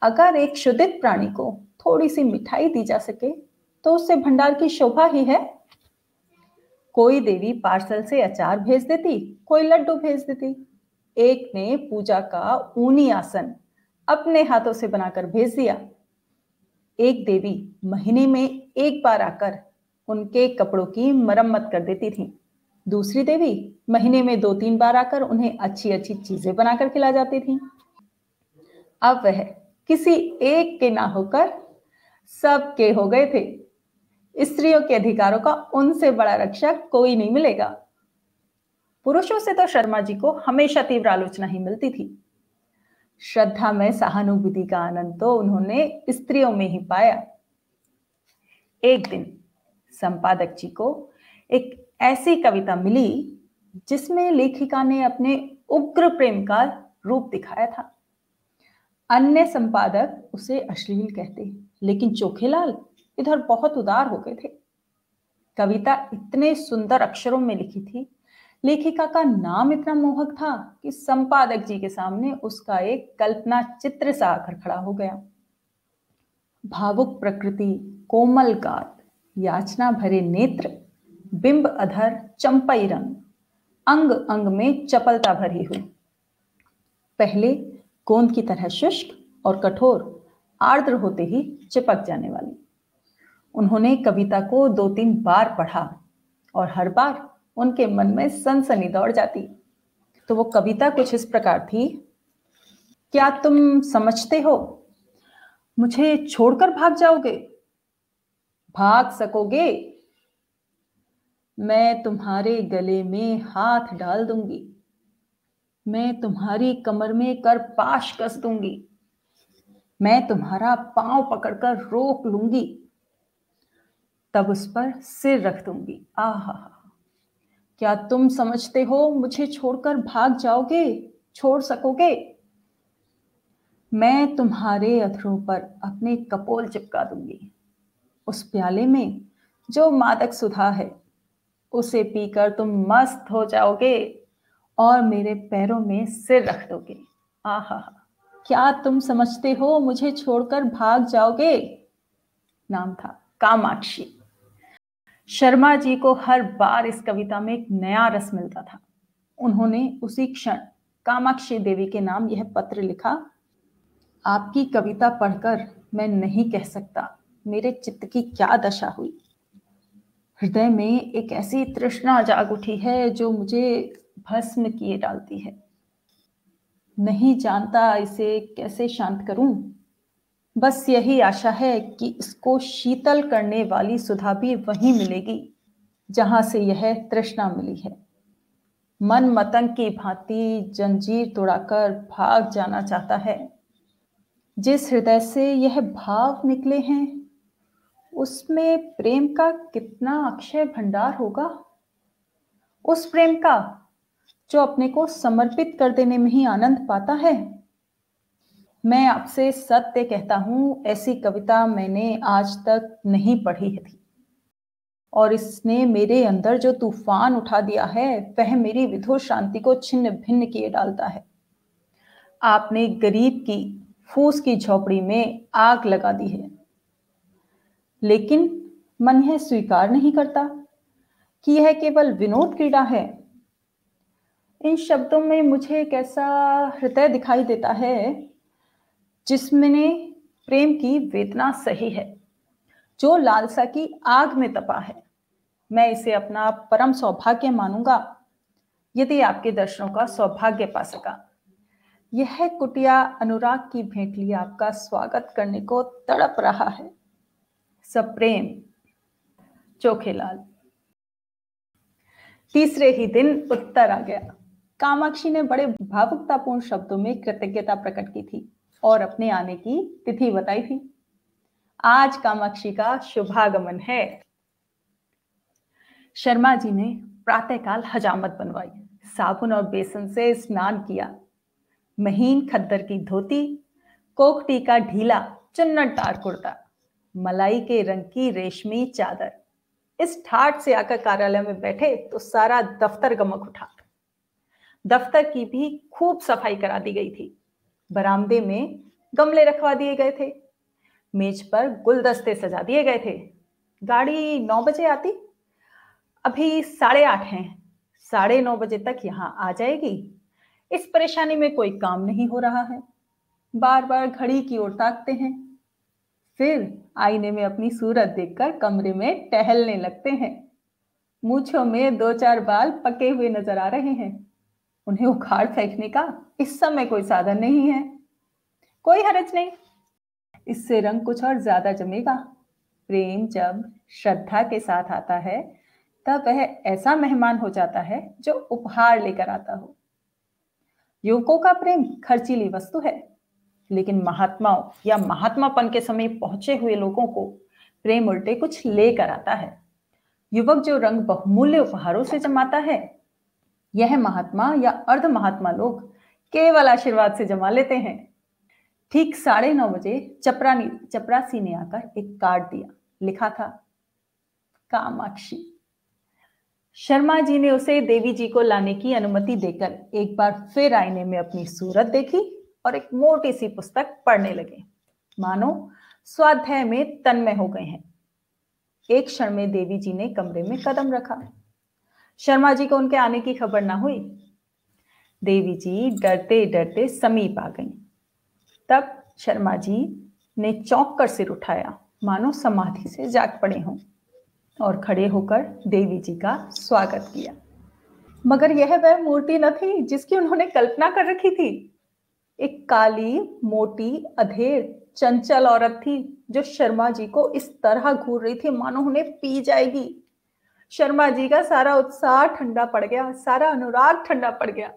अगर 0.01 0.35
एक 0.35 0.55
शुद्धित 0.57 0.97
प्राणी 1.01 1.27
को 1.31 1.51
थोड़ी 1.79 2.07
सी 2.09 2.23
मिठाई 2.23 2.69
दी 2.69 2.83
जा 2.83 2.97
सके 2.97 3.31
तो 3.85 3.95
उससे 3.95 4.15
भंडार 4.15 4.53
की 4.53 4.69
शोभा 4.69 5.05
ही 5.05 5.23
है। 5.23 5.39
कोई 6.95 7.19
देवी 7.19 7.51
पार्सल 7.53 8.03
से 8.03 8.21
अचार 8.21 8.59
भेज 8.59 8.83
देती, 8.83 9.19
कोई 9.45 9.61
लड्डू 9.63 9.95
भेज 9.95 10.21
देती। 10.21 10.55
एक 11.17 11.51
ने 11.55 11.75
पूजा 11.89 12.19
का 12.23 12.73
ऊनी 12.77 13.09
आसन 13.09 13.53
अपने 14.07 14.41
हाथों 14.43 14.73
से 14.73 14.87
बनाकर 14.87 15.25
भेज 15.25 15.55
दिया। 15.55 15.77
एक 16.99 17.23
देवी 17.25 17.53
महीने 17.85 18.25
में 18.27 18.41
एक 18.77 19.01
बार 19.03 19.21
आकर 19.21 19.59
उनके 20.07 20.47
कपड़ों 20.55 20.85
की 20.87 21.11
मरम्मत 21.11 21.69
कर 21.71 21.79
देती 21.81 22.09
थी। 22.09 22.31
दूसरी 22.85 23.23
देवी 23.23 23.53
महीने 23.89 24.21
में 24.23 24.39
दो 24.39 24.53
तीन 24.53 24.77
बार 24.77 24.95
आकर 24.95 25.21
उन्हें 25.21 25.57
अच्छी 25.57 25.91
अच्छी 25.91 26.13
चीज़ें 26.15 26.55
बनाकर 26.55 26.89
खिला 26.89 27.11
जाती 27.11 27.39
थी। 27.39 27.59
अब 29.01 29.21
वह 29.25 29.43
किसी 29.89 30.13
एक 30.41 30.79
के 30.79 30.89
ना 30.89 31.05
होकर 31.05 31.53
सबके 32.33 32.91
हो 32.91 33.07
गए 33.07 33.25
थे। 33.25 34.45
स्त्रियों 34.45 34.81
के 34.81 34.95
अधिकारों 34.95 35.39
का 35.39 35.53
उनसे 35.73 36.11
बड़ा 36.11 36.35
रक्षक 36.35 36.87
कोई 36.91 37.15
नहीं 37.15 37.31
मिलेगा। 37.31 37.67
पुरुषों 39.05 39.39
से 39.39 39.53
तो 39.53 39.67
शर्मा 39.67 40.01
जी 40.01 40.15
को 40.15 40.31
हमेशा 40.47 40.81
तीव्र 40.81 41.07
आलोचना 41.07 41.47
ही 41.47 41.59
मिलती 41.59 41.89
थी। 41.89 42.09
श्रद्धा 43.21 43.71
में 43.71 43.91
सहानुभूति 43.91 44.63
का 44.63 44.79
आनंद 44.79 45.19
तो 45.19 45.35
उन्होंने 45.35 46.01
स्त्रियों 46.09 46.51
में 46.51 46.67
ही 46.69 46.79
पाया। 46.85 47.23
एक 48.83 49.07
दिन 49.07 49.25
संपादक 50.01 50.55
जी 50.55 50.67
को 50.69 50.87
एक 51.49 51.84
ऐसी 52.01 52.35
कविता 52.35 52.75
मिली 52.75 53.39
जिसमें 53.89 54.31
लेखिका 54.31 54.83
ने 54.83 55.03
अपने 55.03 55.57
उग्र 55.69 56.09
प्रेम 56.09 56.43
का 56.45 56.63
रूप 57.05 57.29
दिखाया 57.29 57.65
था। 57.67 57.95
अन्य 59.09 59.45
संपादक 59.45 60.29
उसे 60.33 60.59
अश्लील 60.59 61.15
कहते, 61.15 61.57
लेकिन 61.83 62.13
चोखेलाल 62.13 62.77
इधर 63.17 63.37
बहुत 63.37 63.77
उदार 63.77 64.07
हो 64.07 64.17
गए 64.17 64.35
थे। 64.35 64.47
कविता 65.57 66.09
इतने 66.13 66.55
सुंदर 66.55 67.01
अक्षरों 67.01 67.37
में 67.37 67.55
लिखी 67.55 67.81
थी। 67.81 68.15
लेखिका 68.65 69.05
का 69.05 69.23
नाम 69.23 69.73
इतना 69.73 69.93
मोहक 69.93 70.31
था 70.31 70.79
कि 70.83 70.91
संपादक 70.91 71.65
जी 71.65 71.79
के 71.79 71.89
सामने 71.89 72.31
उसका 72.33 72.79
एक 72.79 73.15
कल्पना 73.19 73.61
चित्र 73.61 74.11
सा 74.11 74.27
आकर 74.27 74.53
खड़ा 74.53 74.75
हो 74.75 74.93
गया। 74.93 75.21
भावुक 76.65 77.19
प्रकृति, 77.19 78.05
कोमल 78.09 78.53
गात, 78.53 78.97
याचना 79.37 79.91
भरे 79.91 80.21
नेत्र 80.21 80.84
बिंब 81.33 81.67
अधर 81.67 82.29
चंपई 82.39 82.87
रंग, 82.87 83.15
अंग 83.87 84.11
अंग 84.11 84.47
में 84.47 84.87
चपलता 84.87 85.33
भरी 85.33 85.63
हुई। 85.63 85.79
पहले 87.19 87.55
गोंद 88.07 88.31
की 88.31 88.41
तरह 88.41 88.67
शुष्क 88.67 89.07
और 89.45 89.59
कठोर, 89.59 90.27
आर्द्र 90.61 90.93
होते 90.93 91.23
ही 91.23 91.67
चिपक 91.71 92.03
जाने 92.03 92.29
वाली। 92.29 92.67
उन्होंने 93.55 93.95
कविता 93.97 94.39
को 94.41 94.67
दो 94.69 94.89
तीन 94.89 95.21
बार 95.23 95.55
पढ़ा 95.57 96.01
और 96.55 96.71
हर 96.71 96.89
बार 96.89 97.29
उनके 97.57 97.87
मन 97.87 98.07
में 98.07 98.27
सनसनी 98.29 98.87
दौड़ 98.87 99.11
जाती। 99.11 99.47
तो 100.29 100.35
वो 100.35 100.43
कविता 100.43 100.89
कुछ 100.89 101.13
इस 101.13 101.25
प्रकार 101.25 101.67
थी, 101.73 101.87
क्या 103.11 103.29
तुम 103.29 103.81
समझते 103.81 104.39
हो? 104.41 104.87
मुझे 105.79 106.27
छोड़कर 106.27 106.69
भाग 106.69 106.95
जाओगे? 106.95 107.35
भाग 108.75 109.11
सकोगे? 109.11 109.94
मैं 111.59 112.03
तुम्हारे 112.03 112.61
गले 112.61 113.03
में 113.03 113.41
हाथ 113.41 113.93
डाल 113.93 114.25
दूँगी। 114.25 114.83
मैं 115.87 116.21
तुम्हारी 116.21 116.73
कमर 116.73 117.13
में 117.13 117.41
कर 117.41 117.57
पाश 117.57 118.17
कस 118.21 118.37
दूँगी। 118.37 118.87
मैं 120.01 120.27
तुम्हारा 120.27 120.75
पाँव 120.75 121.27
पकड़कर 121.31 121.77
रोक 121.77 122.25
लूँगी। 122.27 122.79
तब 124.33 124.49
उस 124.49 124.71
पर 124.71 124.91
सिर 124.91 125.41
रख 125.41 125.65
दूँगी। 125.65 126.07
आहा, 126.17 126.71
क्या 127.79 127.95
तुम 127.95 128.29
समझते 128.29 128.83
हो 128.83 129.09
मुझे 129.09 129.47
छोड़कर 129.47 129.97
भाग 129.97 130.37
जाओगे, 130.37 131.13
छोड़ 131.35 131.61
सकोगे? 131.61 132.35
मैं 133.93 134.35
तुम्हारे 134.35 134.99
अथरों 135.01 135.41
पर 135.41 135.61
अपने 135.83 136.15
कपोल 136.15 136.67
चिपका 136.67 137.03
दूँगी। 137.03 137.51
उस 138.27 138.43
प्याले 138.43 138.85
में 138.85 139.21
जो 139.71 139.91
मादक 139.91 140.33
सुधा 140.33 140.69
है 140.69 141.04
उसे 141.75 142.03
पीकर 142.03 142.49
तुम 142.49 142.69
मस्त 142.89 143.31
हो 143.31 143.45
जाओगे 143.45 143.97
और 144.77 145.01
मेरे 145.01 145.33
पैरों 145.51 145.79
में 145.79 146.05
सिर 146.05 146.45
रख 146.45 146.67
दोगे। 146.69 146.97
आहा, 147.45 147.79
क्या 148.45 148.71
तुम 148.81 148.99
समझते 148.99 149.51
हो 149.53 149.79
मुझे 149.79 150.11
छोड़कर 150.11 150.63
भाग 150.63 151.05
जाओगे? 151.05 151.87
नाम 152.69 152.93
था 152.93 153.19
कामाक्षी। 153.41 154.07
शर्मा 155.29 155.75
जी 155.75 155.95
को 155.95 156.13
हर 156.13 156.41
बार 156.55 156.85
इस 156.85 157.01
कविता 157.01 157.39
में 157.39 157.53
एक 157.53 157.67
नया 157.71 158.07
रस 158.07 158.33
मिलता 158.33 158.61
था। 158.61 158.79
उन्होंने 159.37 159.99
उसी 160.03 160.27
क्षण 160.27 160.57
कामाक्षी 161.05 161.57
देवी 161.59 161.87
के 161.87 161.99
नाम 161.99 162.29
यह 162.29 162.43
पत्र 162.55 162.81
लिखा, 162.81 163.09
आपकी 164.25 164.65
कविता 164.65 165.09
पढ़कर 165.09 165.67
मैं 165.93 166.07
नहीं 166.07 166.49
कह 166.51 166.63
सकता, 166.63 167.17
मेरे 167.45 167.71
चित्त 167.73 168.05
की 168.05 168.21
क्या 168.21 168.57
दशा 168.57 168.87
हुई? 168.87 169.17
हृदय 170.41 170.69
में 170.69 171.01
एक 171.01 171.31
ऐसी 171.31 171.65
तृष्णा 171.65 172.21
जाग 172.21 172.51
उठी 172.51 172.77
है 172.77 173.09
जो 173.09 173.31
मुझे 173.31 173.93
भस्म 174.19 174.69
किए 174.69 174.97
डालती 174.97 175.39
है। 175.39 175.63
नहीं 176.99 177.37
जानता 177.37 177.95
इसे 177.95 178.39
कैसे 178.39 178.87
शांत 178.87 179.27
करूँ? 179.27 179.75
बस 180.57 180.89
यही 180.89 181.19
आशा 181.19 181.49
है 181.49 181.79
कि 181.79 182.07
इसको 182.07 182.59
शीतल 182.59 183.29
करने 183.29 183.63
वाली 183.63 183.97
सुधा 183.97 184.33
भी 184.33 184.55
वहीं 184.55 184.93
मिलेगी, 184.93 185.53
जहाँ 186.11 186.41
से 186.41 186.59
यह 186.59 186.93
तृष्णा 186.93 187.49
मिली 187.49 187.75
है। 187.75 188.05
मन 189.01 189.29
मतंग 189.29 189.69
की 189.69 189.89
भांति 189.89 190.71
जंजीर 190.75 191.33
तोड़ाकर 191.35 191.91
भाग 191.91 192.51
जाना 192.51 192.81
चाहता 192.81 193.17
है। 193.17 193.59
जिस 194.59 194.91
हृदय 194.91 195.19
से 195.19 195.53
यह 195.53 195.81
भाव 195.81 196.47
निकले 196.47 196.79
हैं 196.79 197.24
उसमें 198.15 198.95
प्रेम 198.95 199.27
का 199.27 199.51
कितना 199.51 200.27
अक्षय 200.27 200.65
भंडार 200.65 201.15
होगा? 201.15 201.63
उस 202.85 203.05
प्रेम 203.05 203.35
का, 203.35 203.87
जो 204.51 204.61
अपने 204.61 204.87
को 204.87 205.07
समर्पित 205.07 205.75
कर 205.79 205.91
देने 205.91 206.17
में 206.17 206.31
ही 206.31 206.45
आनंद 206.45 206.85
पाता 206.89 207.13
है। 207.13 207.63
मैं 208.85 209.07
आपसे 209.07 209.51
सत्य 209.51 210.03
कहता 210.03 210.35
हूँ, 210.35 210.83
ऐसी 210.85 211.15
कविता 211.15 211.67
मैंने 211.67 212.19
आज 212.23 212.55
तक 212.55 212.99
नहीं 213.05 213.43
पढ़ी 213.43 213.77
थी। 213.77 214.01
और 215.13 215.33
इसने 215.33 215.85
मेरे 215.85 216.23
अंदर 216.23 216.57
जो 216.57 216.71
तूफ़ान 216.71 217.35
उठा 217.35 217.61
दिया 217.61 217.85
है, 217.85 218.35
वह 218.39 218.55
मेरी 218.55 218.85
विधो 218.85 219.17
शांति 219.17 219.59
को 219.59 219.75
छिन्न 219.75 220.09
भिन्न 220.09 220.45
किए 220.45 220.69
डालता 220.69 221.07
है। 221.07 221.25
आपने 222.41 222.87
गरीब 222.87 223.33
की, 223.33 223.87
फूस 224.09 224.39
की 224.39 224.55
झोपड़ी 224.55 225.01
में 225.01 225.45
आग 225.55 225.85
लगा 225.85 226.11
दी 226.11 226.27
है। 226.27 226.54
लेकिन 228.05 228.49
मन 229.01 229.23
यह 229.23 229.37
स्वीकार 229.37 229.89
नहीं 229.91 230.11
करता 230.11 230.43
कि 231.47 231.51
यह 231.51 231.71
केवल 231.71 232.13
विनोद 232.13 232.55
क्रीड़ा 232.55 232.81
है। 232.81 233.03
इन 234.61 234.75
शब्दों 234.75 235.19
में 235.19 235.41
मुझे 235.41 235.79
एक 235.81 235.93
ऐसा 235.93 236.25
हृदय 236.77 237.07
दिखाई 237.07 237.43
देता 237.43 237.71
है 237.71 238.29
जिसमें 239.27 240.11
प्रेम 240.47 240.73
की 240.73 240.97
वेदना 241.09 241.51
सही 241.51 241.89
है, 241.89 242.05
जो 242.99 243.15
लालसा 243.17 243.65
की 243.65 243.87
आग 244.07 244.33
में 244.33 244.51
तपा 244.53 244.79
है। 244.79 244.95
मैं 245.71 245.89
इसे 245.91 246.11
अपना 246.13 246.49
परम 246.71 246.91
सौभाग्य 246.91 247.49
मानूँगा, 247.49 247.97
यदि 248.95 249.19
आपके 249.21 249.51
दर्शनों 249.51 249.89
का 249.89 250.05
सौभाग्य 250.05 250.65
पा 250.65 250.83
सका। 250.83 251.17
यह 252.13 252.47
कुटिया 252.47 253.01
अनुराग 253.21 253.69
की 253.73 253.83
भेंट 253.83 254.15
लिए 254.17 254.33
आपका 254.33 254.69
स्वागत 254.71 255.33
करने 255.37 255.61
को 255.61 255.81
तड़प 255.83 256.35
रहा 256.39 256.69
है। 256.69 257.04
सप्रेम, 257.93 258.45
चोखेलाल। 259.81 260.45
तीसरे 262.53 262.91
ही 262.91 263.07
दिन 263.07 263.49
उत्तर 263.51 263.91
आ 263.91 263.99
गया। 263.99 264.19
कामाक्षी 264.79 265.29
ने 265.29 265.43
बड़े 265.43 265.65
भावुकतापूर्ण 265.67 266.61
शब्दों 266.61 266.97
में 266.97 267.21
कृतज्ञता 267.21 267.75
प्रकट 267.75 268.09
की 268.09 268.23
थी 268.23 268.57
और 268.83 269.01
अपने 269.01 269.29
आने 269.29 269.55
की 269.55 270.03
तिथि 270.05 270.31
बताई 270.31 270.61
थी। 270.61 270.93
आज 271.83 272.17
कामाक्षी 272.17 272.73
का 272.73 272.97
शुभागमन 272.97 273.79
है। 273.79 274.21
शर्मा 276.15 276.55
जी 276.55 276.71
ने 276.71 277.01
प्रातःकाल 277.25 277.83
हजामत 277.83 278.37
बनवाई, 278.39 278.71
साबुन 279.17 279.53
और 279.53 279.69
बेसन 279.69 280.07
से 280.07 280.33
स्नान 280.33 280.77
किया। 280.77 281.15
महीन 281.99 282.47
खद्दर 282.47 282.81
की 282.81 283.03
धोती 283.05 283.65
कोकटी 284.15 284.59
का 284.59 284.77
ढीला 284.79 285.37
चुन्नटार 285.55 286.19
कुर्ता। 286.19 286.64
मलाई 287.15 287.59
के 287.61 287.81
रंग 287.81 288.03
की 288.03 288.29
रेशमी 288.31 288.85
चादर। 288.85 289.31
इस 289.99 290.23
ठाट 290.25 290.59
से 290.59 290.73
आकर 290.73 290.97
कार्यालय 290.97 291.41
में 291.41 291.59
बैठे 291.61 291.95
तो 292.11 292.19
सारा 292.19 292.61
दफ्तर 292.61 293.15
गमक 293.15 293.41
उठा। 293.41 293.67
दफ्तर 294.85 295.29
की 295.31 295.45
भी 295.45 295.89
खूब 295.93 296.19
सफ़ाई 296.21 296.55
करा 296.55 296.79
दी 296.79 296.93
गई 296.93 297.09
थी। 297.09 297.37
बरामदे 297.91 298.39
में 298.41 298.79
गमले 299.13 299.43
रखवा 299.43 299.73
दिए 299.73 299.95
गए 299.95 300.11
थे। 300.11 300.31
मेज 301.13 301.41
पर 301.49 301.69
गुलदस्ते 301.81 302.35
सजा 302.35 302.61
दिए 302.61 302.83
गए 302.83 302.97
थे। 303.05 303.17
गाड़ी 303.81 304.39
नौ 304.39 304.61
बजे 304.63 304.85
आती? 304.85 305.11
अभी 306.25 306.61
साढ़े 306.63 307.03
आठ 307.03 307.23
हैं। 307.23 307.63
साढ़े 307.99 308.41
नौ 308.41 308.57
बजे 308.57 308.77
तक 308.77 308.97
यहाँ 309.05 309.35
आ 309.39 309.51
जाएगी। 309.51 309.95
इस 310.71 310.85
परेशानी 310.85 311.35
में 311.35 311.53
कोई 311.55 311.69
काम 311.79 312.05
नहीं 312.05 312.27
हो 312.27 312.39
रहा 312.39 312.61
है। 312.61 312.81
बार 313.53 313.85
बार 313.85 314.07
घड़ी 314.07 314.41
की 314.41 314.57
ओर 314.57 314.71
ताकते 314.71 315.11
हैं। 315.11 315.44
फिर 316.39 316.83
आईने 316.97 317.31
में 317.31 317.43
अपनी 317.43 317.69
सूरत 317.69 318.07
देखकर 318.07 318.57
कमरे 318.57 318.93
में 318.93 319.29
टहलने 319.29 319.75
लगते 319.75 320.09
हैं। 320.09 320.33
मूछों 321.23 321.65
में 321.65 321.97
दो 321.97 322.13
चार 322.13 322.39
बाल 322.39 322.71
पके 322.85 323.09
हुए 323.09 323.29
नज़र 323.29 323.57
आ 323.57 323.67
रहे 323.67 323.93
हैं। 323.93 324.27
उन्हें 324.87 325.07
उखाड़ 325.07 325.47
फेंकने 325.47 325.89
का 325.89 326.07
इस 326.39 326.59
समय 326.59 326.85
कोई 326.85 327.03
साधन 327.03 327.37
नहीं 327.37 327.69
है। 327.71 327.81
कोई 328.83 329.01
हरज 329.01 329.31
नहीं। 329.35 329.51
इससे 330.47 330.79
रंग 330.79 331.01
कुछ 331.01 331.23
और 331.23 331.39
ज़्यादा 331.39 331.71
जमेगा। 331.71 332.15
प्रेम 332.89 333.27
जब 333.27 333.63
श्रद्धा 333.91 334.43
के 334.43 334.59
साथ 334.59 334.91
आता 334.91 335.15
है, 335.15 335.41
तब 336.05 336.23
वह 336.27 336.41
ऐसा 336.65 336.95
मेहमान 336.95 337.37
हो 337.37 337.49
जाता 337.49 337.79
है 337.79 338.15
जो 338.21 338.33
उपहार 338.33 339.03
लेकर 339.03 339.29
आता 339.29 339.55
हो। 339.55 339.75
युवकों 341.03 341.37
का 341.39 341.53
प्रेम 341.53 341.85
खर्चीली 342.03 342.49
वस्तु 342.49 342.79
है। 342.79 343.14
लेकिन 343.71 344.01
महात्माओं 344.03 344.63
या 344.85 344.97
महात्मापन 344.97 345.69
के 345.69 345.81
समय 345.81 346.07
पहुँचे 346.07 346.55
हुए 346.55 346.75
लोगों 346.75 347.07
को 347.07 347.25
प्रेम 347.85 348.09
उल्टे 348.09 348.35
कुछ 348.35 348.65
लेकर 348.65 349.09
आता 349.09 349.33
है। 349.33 349.57
युवक 350.31 350.63
जो 350.63 350.77
रंग 350.77 351.01
बहुमूल्य 351.01 351.59
उपहारों 351.59 352.03
से 352.03 352.19
जमाता 352.19 352.57
है, 352.57 352.99
यह 353.73 353.97
महात्मा 353.97 354.53
या 354.63 354.71
अर्ध 354.89 355.05
महात्मा 355.05 355.51
लोग 355.51 355.81
केवल 356.33 356.67
आशीर्वाद 356.67 357.15
से 357.15 357.25
जमा 357.25 357.49
लेते 357.49 357.75
हैं। 357.75 357.97
ठीक 358.91 359.15
साढ़े 359.15 359.53
नौ 359.53 359.67
बजे 359.69 360.19
चपरानी 360.23 360.69
चपरासी 360.87 361.39
ने 361.39 361.53
आकर 361.53 361.99
एक 361.99 362.17
कार्ड 362.21 362.43
दिया। 362.43 362.67
लिखा 363.01 363.29
था, 363.29 363.47
कामाक्षी। 364.71 365.51
शर्मा 366.77 367.19
जी 367.19 367.37
ने 367.39 367.51
उसे 367.51 367.79
देवी 367.81 368.13
जी 368.13 368.27
को 368.27 368.41
लाने 368.41 368.73
की 368.73 368.93
अनुमति 368.93 369.35
देकर 369.35 369.77
एक 369.93 370.15
बार 370.17 370.31
फिर 370.53 370.73
आईने 370.73 371.03
में 371.05 371.17
अपनी 371.19 371.45
सूरत 371.45 371.85
देखी। 371.85 372.34
और 372.65 372.75
एक 372.75 372.89
मोटी 372.93 373.33
सी 373.33 373.47
पुस्तक 373.47 374.03
पढ़ने 374.05 374.33
लगे। 374.33 374.63
मानो, 375.19 375.69
स्वाध्याय 376.05 376.63
में 376.63 377.03
तन्मय 377.03 377.33
हो 377.33 377.47
गए 377.47 377.63
हैं। 377.63 377.93
एक 378.89 379.05
क्षण 379.05 379.33
में 379.33 379.51
देवी 379.51 379.77
जी 379.77 379.93
ने 379.93 380.09
कमरे 380.09 380.43
में 380.43 380.63
कदम 380.67 380.93
रखा। 380.93 381.33
शर्मा 382.17 382.53
जी 382.53 382.67
को 382.67 382.77
उनके 382.77 382.97
आने 382.97 383.21
की 383.21 383.33
खबर 383.33 383.61
ना 383.61 383.73
हुई। 383.73 384.21
देवी 385.23 385.55
जी 385.55 385.99
डरते 386.01 386.45
डरते 386.45 386.87
समीप 386.87 387.39
आ 387.39 387.49
गई। 387.49 387.85
तब 388.69 389.03
शर्मा 389.17 389.55
जी 389.55 390.09
ने 390.37 390.53
चौंक 390.53 390.95
कर 390.99 391.07
सिर 391.07 391.27
उठाया। 391.27 391.79
मानो, 392.03 392.31
समाधि 392.31 392.89
से 392.89 393.05
जाग 393.05 393.39
पड़े 393.41 393.59
हों 393.59 393.77
और 394.61 394.81
खड़े 394.81 395.07
होकर 395.07 395.61
देवी 395.67 395.99
जी 395.99 396.15
का 396.15 396.49
स्वागत 396.49 397.11
किया। 397.13 397.35
मगर 398.27 398.51
यह 398.51 398.77
वह 398.77 398.97
मूर्ति 398.97 399.39
न 399.39 399.49
थी 399.49 399.81
जिसकी 399.81 400.15
उन्होंने 400.15 400.45
कल्पना 400.45 400.89
कर 400.89 401.15
रखी 401.15 401.29
थी। 401.29 401.74
एक 402.39 402.69
काली, 402.69 403.39
मोटी 403.43 404.05
अधेर 404.19 404.85
चंचल 404.97 405.47
औरत 405.47 405.71
थी, 405.71 406.23
जो 406.31 406.41
शर्मा 406.41 406.89
जी 406.89 407.07
को 407.07 407.33
इस 407.33 407.61
तरह 407.61 407.93
घूर 407.93 408.23
रही 408.23 408.35
थी, 408.35 408.49
मानो 408.49 408.81
उन्हें 408.81 409.11
पी 409.11 409.41
जाएगी। 409.41 410.03
शर्मा 410.71 411.09
जी 411.09 411.29
का 411.29 411.41
सारा 411.41 411.75
उत्साह 411.75 412.27
ठंडा 412.27 412.65
पड़ 412.65 412.85
गया, 412.85 413.11
सारा 413.11 413.49
अनुराग 413.49 414.03
ठंडा 414.05 414.31
पड़ 414.31 414.51
गया। 414.51 414.73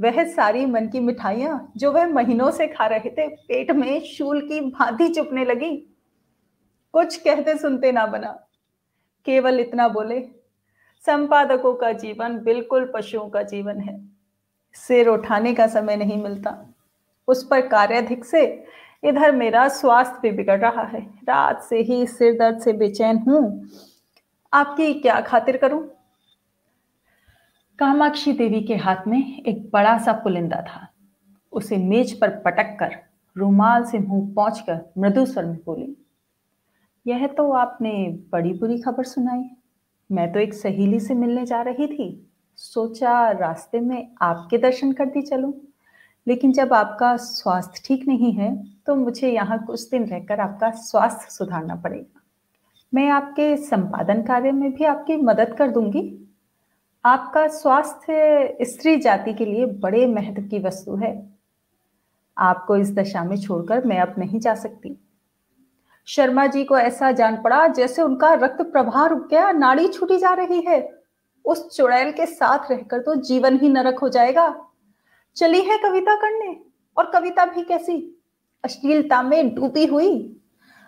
वह 0.00 0.24
सारी 0.24 0.66
मन 0.66 0.88
की 0.88 1.00
मिठाइयाँ, 1.00 1.72
जो 1.76 1.92
वह 1.92 2.06
महीनों 2.06 2.50
से 2.50 2.66
खा 2.66 2.86
रहे 2.86 3.10
थे, 3.10 3.28
पेट 3.28 3.70
में 3.70 4.00
शूल 4.00 4.48
की 4.48 4.60
भांति 4.60 5.08
चुपने 5.08 5.44
लगी। 5.44 5.76
कुछ 6.92 7.16
कहते 7.16 7.58
सुनते 7.58 7.92
ना 7.92 8.06
बना। 8.06 8.46
केवल 9.24 9.60
इतना 9.60 9.88
बोले, 9.88 10.20
संपादकों 11.06 11.74
का 11.74 11.92
जीवन 11.92 12.38
बिल्कुल 12.38 12.92
पशुओं 12.94 13.30
का 13.30 13.42
जीवन 13.42 13.80
है। 13.80 14.09
सिर 14.76 15.08
उठाने 15.08 15.54
का 15.54 15.66
समय 15.66 15.96
नहीं 15.96 16.22
मिलता। 16.22 16.56
उस 17.28 17.46
पर 17.46 17.66
कार्याधिक 17.68 18.24
से 18.24 18.42
इधर 19.02 19.32
मेरा 19.32 19.68
स्वास्थ्य 19.68 20.18
भी 20.22 20.36
बिगड़ 20.36 20.58
रहा 20.60 20.82
है। 20.82 21.00
रात 21.28 21.62
से 21.62 21.80
ही 21.80 22.06
सिर 22.06 22.34
दर्द 22.38 22.60
से 22.60 22.72
बेचैन 22.72 23.18
हूँ। 23.18 23.68
आपकी 24.52 24.92
क्या 24.94 25.20
खातिर 25.20 25.56
करूँ? 25.56 25.82
कामाक्षी 27.78 28.32
देवी 28.32 28.60
के 28.60 28.76
हाथ 28.76 29.06
में 29.06 29.42
एक 29.42 29.68
बड़ा 29.72 29.96
सा 29.98 30.12
पुलिंदा 30.14 30.60
था। 30.62 30.86
उसे 31.52 31.76
मेज 31.76 32.18
पर 32.20 32.30
पटक 32.36 32.76
कर 32.80 32.96
रुमाल 33.36 33.84
से 33.84 33.98
मुँह 33.98 34.32
पहुंचकर 34.34 34.80
मृदु 34.98 35.24
स्वर 35.26 35.44
में 35.44 35.56
बोली, 35.66 35.96
यह 37.06 37.26
तो 37.26 37.50
आपने 37.52 37.92
बड़ी 38.32 38.52
बुरी 38.52 38.78
खबर 38.78 39.04
सुनाई। 39.04 39.44
मैं 40.10 40.32
तो 40.32 40.40
एक 40.40 40.54
सहेली 40.54 41.00
से 41.00 41.14
मिलने 41.14 41.44
जा 41.46 41.60
रही 41.62 41.86
थी। 41.86 42.29
सोचा 42.60 43.30
रास्ते 43.30 43.80
में 43.80 44.08
आपके 44.22 44.58
दर्शन 44.58 44.92
करती 44.92 45.22
चलूँ। 45.22 45.52
लेकिन 46.26 46.52
जब 46.52 46.72
आपका 46.74 47.16
स्वास्थ्य 47.16 47.82
ठीक 47.84 48.06
नहीं 48.08 48.32
है 48.32 48.54
तो 48.86 48.94
मुझे 48.94 49.30
यहाँ 49.30 49.58
कुछ 49.64 49.88
दिन 49.90 50.04
रहकर 50.06 50.40
आपका 50.40 50.70
स्वास्थ्य 50.70 51.30
सुधारना 51.30 51.76
पड़ेगा। 51.76 52.20
मैं 52.92 53.08
आपके 53.08 53.56
संपादन 53.56 54.22
कार्य 54.22 54.52
में 54.52 54.72
भी 54.72 54.84
आपकी 54.84 55.16
मदद 55.16 55.54
कर 55.58 55.70
दूँगी। 55.70 56.04
आपका 57.04 57.46
स्वास्थ्य 57.48 58.56
स्त्री 58.62 58.96
जाति 58.96 59.34
के 59.34 59.44
लिए 59.44 59.66
बड़े 59.66 60.06
महत्व 60.06 60.42
की 60.42 60.58
वस्तु 60.58 60.96
है। 60.96 61.14
आपको 62.36 62.76
इस 62.76 62.94
दशा 62.94 63.24
में 63.24 63.36
छोड़कर 63.36 63.84
मैं 63.84 64.00
अब 64.00 64.14
नहीं 64.18 64.40
जा 64.40 64.54
सकती। 64.54 64.96
शर्मा 66.08 66.46
जी 66.46 66.64
को 66.64 66.78
ऐसा 66.78 67.12
जान 67.12 67.42
पड़ा 67.42 67.66
जैसे 67.68 68.02
उनका 68.02 68.34
रक्त 68.34 68.62
प्रवाह 68.62 69.06
रुक 69.06 69.28
गया, 69.30 69.50
नाड़ी 69.52 69.88
छूटी 69.88 70.18
जा 70.18 70.34
रही 70.34 70.60
है। 70.60 70.99
उस 71.50 71.68
चुड़ैल 71.76 72.10
के 72.12 72.26
साथ 72.26 72.70
रहकर 72.70 72.98
तो 72.98 73.14
जीवन 73.14 73.58
ही 73.58 73.68
नरक 73.68 73.98
हो 73.98 74.08
जाएगा। 74.08 74.48
चली 75.36 75.60
है 75.60 75.78
कविता 75.78 76.14
करने, 76.16 76.56
और 76.96 77.10
कविता 77.10 77.44
भी 77.44 77.62
कैसी? 77.62 77.96
अश्लीलता 78.64 79.22
में 79.22 79.54
डूबी 79.54 79.86
हुई। 79.86 80.36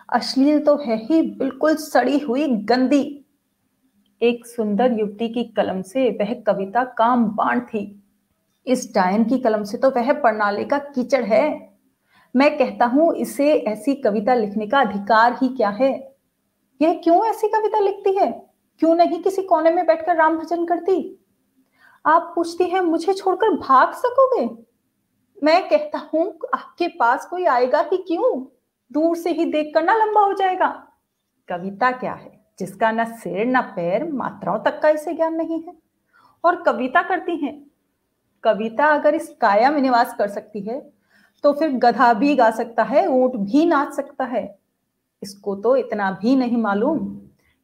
अश्लील 0.09 0.59
तो 0.59 0.75
है 0.77 0.97
ही, 0.97 1.21
बिल्कुल 1.21 1.75
सड़ी 1.75 2.19
हुई, 2.19 2.47
गंदी। 2.47 3.19
एक 4.21 4.45
सुंदर 4.45 4.91
युवती 4.91 5.29
की 5.29 5.43
कलम 5.43 5.81
से 5.81 6.09
वह 6.11 6.33
कविता 6.47 6.83
काम 6.83 7.25
बाण 7.25 7.59
थी। 7.59 8.03
इस 8.65 8.93
डायन 8.95 9.23
की 9.23 9.39
कलम 9.39 9.63
से 9.63 9.77
तो 9.77 9.89
वह 9.89 10.11
प्रणाली 10.13 10.65
का 10.65 10.77
कीचड़ 10.77 11.23
है। 11.23 11.73
मैं 12.35 12.57
कहता 12.57 12.85
हूँ, 12.85 13.13
इसे 13.15 13.53
ऐसी 13.53 13.95
कविता 13.95 14.33
लिखने 14.33 14.67
का 14.67 14.79
अधिकार 14.79 15.37
ही 15.41 15.47
क्या 15.47 15.69
है? 15.69 15.91
यह 16.81 17.01
क्यों 17.03 17.25
ऐसी 17.25 17.47
कविता 17.47 17.79
लिखती 17.79 18.13
है? 18.17 18.52
क्यों 18.79 18.95
नहीं 18.95 19.23
किसी 19.23 19.43
कोने 19.43 19.71
में 19.71 19.85
बैठकर 19.85 20.15
राम 20.15 20.37
भजन 20.37 20.65
करती? 20.65 21.25
आप 22.05 22.31
पूछती 22.35 22.63
हैं, 22.63 22.81
मुझे 22.81 23.13
छोड़कर 23.13 23.49
भाग 23.49 23.93
सकोगे? 23.93 24.49
मैं 25.43 25.69
कहता 25.69 26.09
हूँ, 26.13 26.39
आपके 26.53 26.87
पास 26.87 27.25
कोई 27.25 27.45
आएगा 27.45 27.79
ही 27.91 27.97
क्यों? 27.97 28.45
दूर 28.91 29.15
से 29.17 29.31
ही 29.31 29.45
देख 29.45 29.71
कर 29.75 29.83
ना 29.83 29.93
लंबा 29.93 30.21
हो 30.21 30.33
जाएगा। 30.33 30.87
कविता 31.49 31.91
क्या 31.91 32.13
है? 32.13 32.45
जिसका 32.59 32.91
ना 32.91 33.03
सिर, 33.03 33.45
ना 33.45 33.61
पैर, 33.61 34.11
मात्राओं 34.11 34.59
तक 34.59 34.81
का 34.81 34.89
इसे 34.89 35.13
ज्ञान 35.13 35.35
नहीं 35.35 35.63
है। 35.63 35.73
और 36.43 36.63
कविता 36.63 37.01
करती 37.01 37.35
हैं। 37.35 37.71
कविता 38.43 38.85
अगर 38.85 39.15
इस 39.15 39.29
काया 39.41 39.71
में 39.71 39.81
निवास 39.81 40.13
कर 40.13 40.27
सकती 40.27 40.61
है 40.61 40.93
तो 41.43 41.53
फिर 41.53 41.69
गधा 41.69 42.13
भी 42.13 42.35
गा 42.35 42.51
सकता 42.51 42.83
है, 42.83 43.07
ऊँट 43.07 43.35
भी 43.35 43.65
नाच 43.65 43.93
सकता 43.93 44.25
है। 44.25 44.59
इसको 45.23 45.55
तो 45.55 45.75
इतना 45.75 46.11
भी 46.11 46.35
नहीं 46.35 46.57
मालूम। 46.57 47.21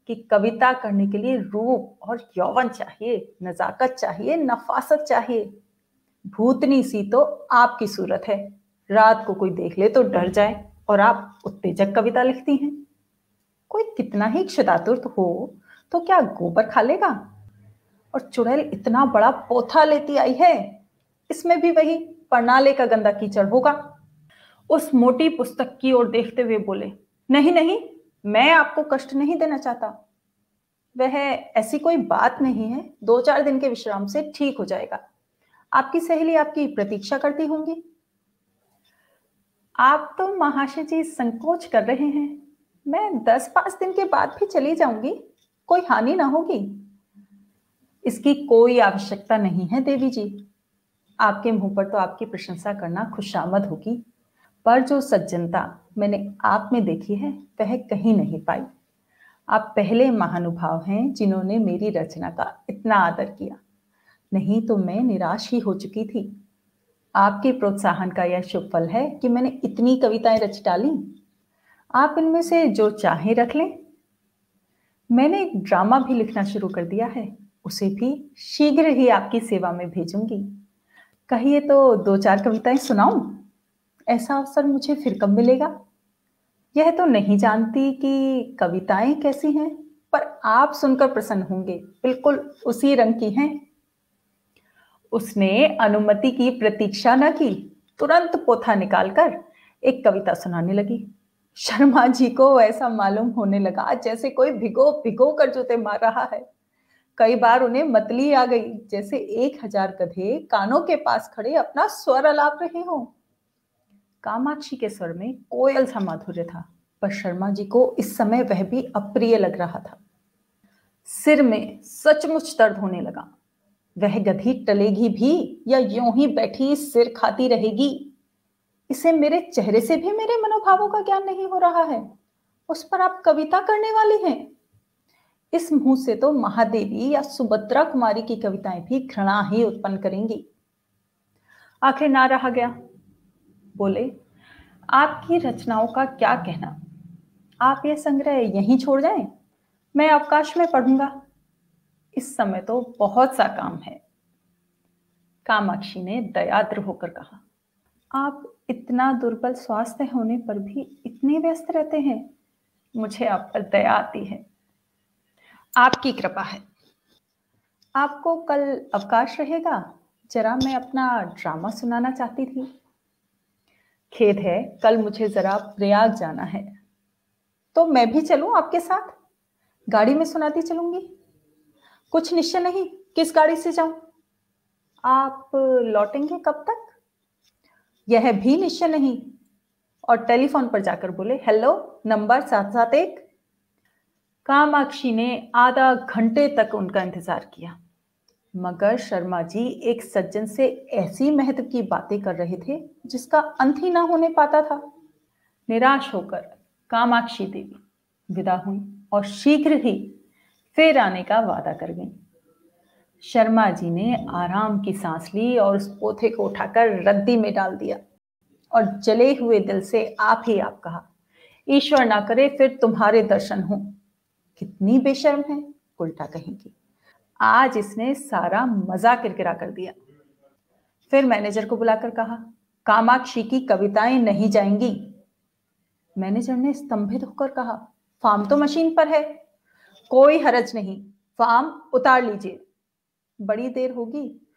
कि 0.09 0.15
कविता 0.31 0.71
करने 0.73 1.05
के 1.07 1.17
लिए 1.17 1.35
रूप 1.37 1.97
और 2.01 2.21
यौवन 2.37 2.67
चाहिए, 2.69 3.35
नजाकत 3.43 3.89
चाहिए, 3.91 4.37
नफासत 4.37 5.03
चाहिए। 5.09 5.43
भूतनी 6.25 6.81
सी 6.83 7.01
तो 7.09 7.21
आपकी 7.51 7.87
सूरत 7.87 8.23
है। 8.27 8.37
रात 8.89 9.23
को 9.27 9.33
कोई 9.33 9.49
देख 9.51 9.77
ले 9.77 9.89
तो 9.89 10.03
डर 10.03 10.31
जाए 10.31 10.63
और 10.89 10.99
आप 10.99 11.39
उत्तेजक 11.45 11.93
कविता 11.95 12.23
लिखती 12.23 12.55
हैं। 12.55 12.71
कोई 13.71 13.83
कितना 13.97 14.25
ही 14.27 14.43
क्षदातुर्त 14.43 15.05
हो 15.07 15.55
तो 15.91 15.99
क्या 15.99 16.19
गोबर 16.21 16.65
खा 16.65 16.81
लेगा? 16.81 17.09
और 18.13 18.21
चुड़ैल 18.23 18.59
इतना 18.73 19.05
बड़ा 19.05 19.29
पोथा 19.49 19.83
लेती 19.83 20.17
आई 20.17 20.33
है, 20.33 20.81
इसमें 21.29 21.59
भी 21.61 21.71
वही 21.71 21.97
परनाले 22.31 22.73
का 22.73 22.85
गंदा 22.87 23.11
कीचड़ 23.11 23.47
होगा। 23.47 23.73
उस 24.69 24.93
मोटी 24.95 25.29
पुस्तक 25.29 25.77
की 25.81 25.91
ओर 25.91 26.09
देखते 26.09 26.41
हुए 26.41 26.57
बोले, 26.59 26.91
नहीं 27.29 27.51
नहीं 27.51 27.79
मैं 28.25 28.51
आपको 28.51 28.83
कष्ट 28.83 29.13
नहीं 29.13 29.35
देना 29.35 29.57
चाहता। 29.57 30.09
वह 30.97 31.13
ऐसी 31.57 31.79
कोई 31.79 31.97
बात 31.97 32.41
नहीं 32.41 32.65
है। 32.65 32.93
दो 33.03 33.21
चार 33.21 33.41
दिन 33.41 33.59
के 33.59 33.69
विश्राम 33.69 34.07
से 34.07 34.31
ठीक 34.35 34.57
हो 34.57 34.65
जाएगा। 34.65 34.99
आपकी 35.73 35.99
सहेली 35.99 36.35
आपकी 36.35 36.67
प्रतीक्षा 36.67 37.17
करती 37.17 37.45
होंगी। 37.45 37.99
आप 39.79 40.15
तो 40.17 40.35
महाशय 40.35 40.83
जी 40.83 41.03
संकोच 41.03 41.65
कर 41.65 41.83
रहे 41.83 42.07
हैं। 42.07 42.47
मैं 42.87 43.23
दस 43.23 43.51
पाँच 43.55 43.73
दिन 43.73 43.91
के 43.91 44.03
बाद 44.03 44.29
भी 44.29 44.45
चली 44.45 44.75
जाऊँगी। 44.75 45.23
कोई 45.67 45.81
हानि 45.89 46.15
ना 46.15 46.23
होगी। 46.23 46.75
इसकी 48.05 48.45
कोई 48.45 48.79
आवश्यकता 48.79 49.37
नहीं 49.37 49.67
है, 49.67 49.81
देवी 49.81 50.09
जी। 50.09 50.47
आपके 51.19 51.51
मुँह 51.51 51.75
पर 51.75 51.89
तो 51.89 51.97
आपकी 51.97 52.25
प्रशंसा 52.25 52.73
करना 52.73 53.11
खुशामद 53.15 53.65
होगी। 53.65 54.05
पर 54.65 54.79
जो 54.79 55.01
सज्जनता 55.01 55.79
मैंने 55.97 56.33
आप 56.45 56.69
में 56.73 56.85
देखी 56.85 57.15
है, 57.15 57.31
वह 57.31 57.77
कहीं 57.77 58.17
नहीं 58.17 58.41
पाई। 58.41 58.61
आप 59.49 59.73
पहले 59.75 60.11
महानुभाव 60.11 60.83
हैं 60.87 61.13
जिन्होंने 61.13 61.57
मेरी 61.57 61.89
रचना 61.89 62.29
का 62.29 62.65
इतना 62.69 62.95
आदर 62.95 63.25
किया। 63.25 63.55
नहीं 64.33 64.61
तो 64.61 64.77
मैं 64.77 65.01
निराश 65.01 65.51
ही 65.51 65.59
हो 65.59 65.73
चुकी 65.73 66.05
थी। 66.05 66.45
आपके 67.15 67.51
प्रोत्साहन 67.51 68.09
का 68.09 68.23
यह 68.23 68.41
शुभ 68.41 68.69
फल 68.73 68.87
है 68.87 69.09
कि 69.09 69.29
मैंने 69.29 69.49
इतनी 69.63 69.97
कविताएँ 69.97 70.39
रच 70.39 70.61
डाली। 70.65 71.21
आप 71.95 72.15
इनमें 72.17 72.41
से 72.41 72.67
जो 72.67 72.91
चाहे 72.91 73.33
रख 73.33 73.55
लें। 73.55 73.79
मैंने 75.11 75.41
एक 75.41 75.63
ड्रामा 75.63 75.99
भी 75.99 76.13
लिखना 76.13 76.43
शुरू 76.43 76.67
कर 76.67 76.85
दिया 76.85 77.07
है। 77.07 77.37
उसे 77.65 77.89
भी 77.89 78.31
शीघ्र 78.37 78.87
ही 78.87 79.07
आपकी 79.07 79.39
सेवा 79.39 79.71
में 79.71 79.89
भेजूँगी। 79.89 80.67
कहिए 81.29 81.59
तो 81.59 81.95
दो 81.95 82.17
चार 82.17 82.43
कविताएँ 82.43 82.77
सुनाऊं। 82.77 83.38
ऐसा 84.09 84.37
अवसर 84.37 84.65
मुझे 84.65 84.95
फिर 84.95 85.17
कब 85.21 85.29
मिलेगा? 85.29 85.79
यह 86.75 86.91
तो 86.91 87.05
नहीं 87.05 87.37
जानती 87.37 87.91
कि 87.93 88.57
कविताएँ 88.59 89.13
कैसी 89.13 89.51
हैं, 89.51 89.69
पर 90.13 90.39
आप 90.45 90.73
सुनकर 90.73 91.07
प्रसन्न 91.07 91.41
होंगे। 91.41 91.73
बिल्कुल 92.03 92.37
उसी 92.65 92.93
रंग 92.95 93.13
की 93.13 93.29
हैं। 93.29 93.49
उसने 95.11 95.77
अनुमति 95.81 96.31
की, 96.31 96.49
प्रतीक्षा 96.49 97.15
न 97.15 97.31
की, 97.31 97.53
तुरंत 97.99 98.35
पोथा 98.45 98.75
निकालकर 98.75 99.37
एक 99.83 100.03
कविता 100.05 100.33
सुनाने 100.33 100.73
लगी। 100.73 101.05
शर्मा 101.57 102.05
जी 102.07 102.29
को 102.29 102.59
ऐसा 102.61 102.89
मालूम 102.89 103.29
होने 103.29 103.59
लगा 103.59 103.93
जैसे 103.93 104.29
कोई 104.29 104.51
भिगो 104.51 104.91
भिगो 105.03 105.31
कर 105.31 105.53
जूते 105.53 105.77
मार 105.77 105.99
रहा 105.99 106.29
है। 106.33 106.39
कई 107.17 107.35
बार 107.35 107.63
उन्हें 107.63 107.83
मतली 107.83 108.31
आ 108.33 108.45
गई, 108.45 108.73
जैसे 108.87 109.17
एक 109.17 109.59
हज़ार 109.63 109.97
गधे 110.01 110.37
कानों 110.51 110.79
के 110.81 110.95
पास 110.95 111.31
खड़े 111.35 111.55
अपना 111.55 111.87
स्वर 111.87 112.25
अलाप 112.25 112.59
रहे 112.61 112.81
हो। 112.81 113.15
कामाक्षी 114.23 114.75
के 114.75 114.89
स्वर 114.89 115.13
में 115.13 115.37
कोयल 115.49 115.85
सा 115.85 115.99
माधुर्य 115.99 116.43
था 116.43 116.73
पर 117.01 117.09
शर्मा 117.11 117.49
जी 117.49 117.65
को 117.65 117.95
इस 117.99 118.17
समय 118.17 118.43
वह 118.43 118.63
भी 118.63 118.83
अप्रिय 118.83 119.37
लग 119.37 119.57
रहा 119.57 119.79
था। 119.79 119.99
सिर 121.05 121.41
में 121.41 121.81
सचमुच 121.81 122.55
दर्द 122.59 122.77
होने 122.77 123.01
लगा। 123.01 123.35
वह 123.97 124.19
गधी 124.19 124.65
टलेगी 124.65 125.09
भी 125.09 125.63
या 125.67 125.77
यूँ 125.77 126.15
ही 126.15 126.27
बैठी 126.27 126.75
सिर 126.75 127.13
खाती 127.17 127.47
रहेगी? 127.47 128.13
इसे 128.91 129.11
मेरे 129.11 129.51
चेहरे 129.53 129.81
से 129.81 129.97
भी 129.97 130.11
मेरे 130.11 130.41
मनोभावों 130.41 130.87
का 130.87 131.01
ज्ञान 131.01 131.23
नहीं 131.23 131.47
हो 131.47 131.57
रहा 131.57 131.83
है। 131.83 132.11
उस 132.69 132.83
पर 132.83 133.01
आप 133.01 133.21
कविता 133.25 133.59
करने 133.59 133.91
वाली 133.91 134.17
हैं। 134.23 134.51
इस 135.53 135.73
मुँह 135.73 136.05
से 136.05 136.15
तो 136.15 136.31
महादेवी 136.31 137.09
या 137.09 137.21
सुभद्रा 137.21 137.83
कुमारी 137.83 138.21
की 138.21 138.35
कविताएँ 138.35 138.81
भी 138.81 138.99
घृणा 138.99 139.49
ही 139.53 139.63
उत्पन्न 139.63 139.97
करेंगी। 139.97 140.45
आखिर 141.83 142.09
ना 142.09 142.25
रहा 142.25 142.49
गया। 142.49 142.81
बोले, 143.79 144.11
आपकी 144.89 145.37
रचनाओं 145.37 145.87
का 145.87 146.05
क्या 146.05 146.35
कहना? 146.35 146.79
आप 147.61 147.81
ये 147.85 147.95
संग्रह 147.95 148.31
यहीं 148.31 148.77
छोड़ 148.77 149.01
जाएँ? 149.01 149.27
मैं 149.95 150.09
अवकाश 150.09 150.57
में 150.57 150.67
पढ़ूँगा। 150.71 151.21
इस 152.17 152.37
समय 152.37 152.61
तो 152.61 152.95
बहुत 152.99 153.35
सा 153.35 153.47
काम 153.47 153.77
है। 153.77 154.01
कामाक्षी 155.45 156.03
ने 156.03 156.21
दयाद्र 156.21 156.77
होकर 156.77 157.09
कहा, 157.09 157.39
आप 158.11 158.43
इतना 158.69 159.13
दुर्बल 159.13 159.53
स्वास्थ्य 159.53 160.05
होने 160.05 160.37
पर 160.37 160.59
भी 160.59 161.01
इतने 161.05 161.37
व्यस्त 161.37 161.71
रहते 161.71 161.99
हैं? 161.99 162.29
मुझे 162.97 163.25
आप 163.25 163.51
पर 163.53 163.61
दया 163.61 163.91
आती 163.91 164.25
है। 164.25 164.45
आपकी 165.77 166.13
कृपा 166.13 166.41
है। 166.41 166.61
आपको 167.95 168.35
कल 168.35 168.85
अवकाश 168.93 169.39
रहेगा? 169.39 169.93
जरा 170.31 170.55
मैं 170.55 170.75
अपना 170.75 171.21
ड्रामा 171.21 171.69
सुनाना 171.69 172.11
चाहती 172.11 172.45
थी। 172.45 172.81
खेद 174.13 174.39
है, 174.39 174.79
कल 174.83 174.97
मुझे 174.97 175.27
जरा 175.27 175.57
प्रयाग 175.57 176.13
जाना 176.13 176.43
है। 176.43 176.63
तो 177.75 177.85
मैं 177.85 178.11
भी 178.11 178.21
चलूँ 178.21 178.55
आपके 178.57 178.79
साथ? 178.79 179.07
गाड़ी 179.89 180.13
में 180.13 180.25
सुनाती 180.25 180.61
चलूँगी? 180.61 180.99
कुछ 182.11 182.33
निश्चय 182.33 182.59
नहीं, 182.59 182.85
किस 183.15 183.35
गाड़ी 183.35 183.55
से 183.55 183.71
जाऊँ? 183.71 184.01
आप 185.03 185.51
लौटेंगे 185.55 186.37
कब 186.37 186.63
तक? 186.69 186.85
यह 188.07 188.31
भी 188.31 188.57
निश्चय 188.57 188.87
नहीं। 188.87 189.21
और 190.09 190.25
टेलीफोन 190.25 190.67
पर 190.67 190.81
जाकर 190.81 191.11
बोले, 191.11 191.35
हेलो, 191.35 192.01
नंबर 192.05 192.41
सात 192.41 192.73
सात 192.73 192.93
एक। 192.93 193.27
कामाक्षी 194.45 195.11
ने 195.11 195.51
आधा 195.55 195.93
घंटे 195.93 196.47
तक 196.57 196.75
उनका 196.75 197.01
इंतज़ार 197.01 197.51
किया। 197.53 197.79
मगर 198.53 198.97
शर्मा 198.97 199.41
जी 199.41 199.63
एक 199.83 200.03
सज्जन 200.03 200.45
से 200.45 200.67
ऐसी 200.93 201.29
महत्व 201.31 201.63
की 201.63 201.81
बातें 201.81 202.21
कर 202.21 202.35
रहे 202.35 202.57
थे, 202.67 202.79
जिसका 203.05 203.39
अंत 203.39 203.77
ही 203.79 203.89
ना 203.89 204.01
होने 204.01 204.29
पाता 204.29 204.61
था। 204.61 204.81
निराश 205.69 206.13
होकर 206.13 206.41
कामाक्षी 206.91 207.45
देवी 207.45 207.75
विदा 208.29 208.55
हुई 208.55 208.81
और 209.11 209.25
शीघ्र 209.25 209.73
ही 209.73 209.93
फिर 210.77 210.97
आने 210.97 211.23
का 211.23 211.39
वादा 211.39 211.73
कर 211.73 211.91
गई। 211.91 212.11
शर्मा 213.23 213.69
जी 213.71 213.89
ने 213.89 214.25
आराम 214.29 214.79
की 214.79 214.93
सांस 214.93 215.31
ली 215.35 215.57
और 215.57 215.75
उस 215.77 215.87
पोथे 215.99 216.29
को 216.29 216.43
उठाकर 216.43 217.03
रद्दी 217.03 217.35
में 217.37 217.53
डाल 217.53 217.75
दिया 217.75 217.97
और 218.71 218.85
जले 218.99 219.33
हुए 219.35 219.59
दिल 219.59 219.81
से 219.81 220.05
आप 220.19 220.43
ही 220.47 220.59
आप 220.59 220.79
कहा, 220.79 221.03
ईश्वर 221.67 222.05
ना 222.05 222.19
करे 222.21 222.47
फिर 222.49 222.77
तुम्हारे 222.81 223.23
दर्शन 223.23 223.61
हो। 223.61 223.77
कितनी 224.61 224.99
बेशर्म 224.99 225.43
है, 225.49 225.63
उल्टा 225.99 226.25
कहेंगी। 226.25 226.73
आज 227.41 227.77
इसने 227.77 228.13
सारा 228.13 228.65
मज़ा 228.65 229.15
किरकिरा 229.15 229.53
कर 229.53 229.71
दिया। 229.71 229.93
फिर 231.11 231.25
मैनेजर 231.25 231.65
को 231.65 231.77
बुलाकर 231.77 232.09
कहा, 232.09 232.53
कामाक्षी 232.85 233.43
की 233.43 233.59
कविताएँ 233.59 234.19
नहीं 234.19 234.49
जाएँगी। 234.49 235.13
मैनेजर 236.17 236.53
ने 236.53 236.73
स्तंभित 236.73 237.23
होकर 237.23 237.47
कहा, 237.47 237.93
फार्म 238.23 238.45
तो 238.45 238.57
मशीन 238.57 238.95
पर 238.95 239.07
है, 239.07 239.47
कोई 240.09 240.39
हरज 240.39 240.71
नहीं, 240.75 241.03
फार्म 241.39 241.81
उतार 241.93 242.23
लीजिए। 242.23 242.65
बड़ी 243.41 243.69
देर 243.69 243.91
होगी, 243.91 244.47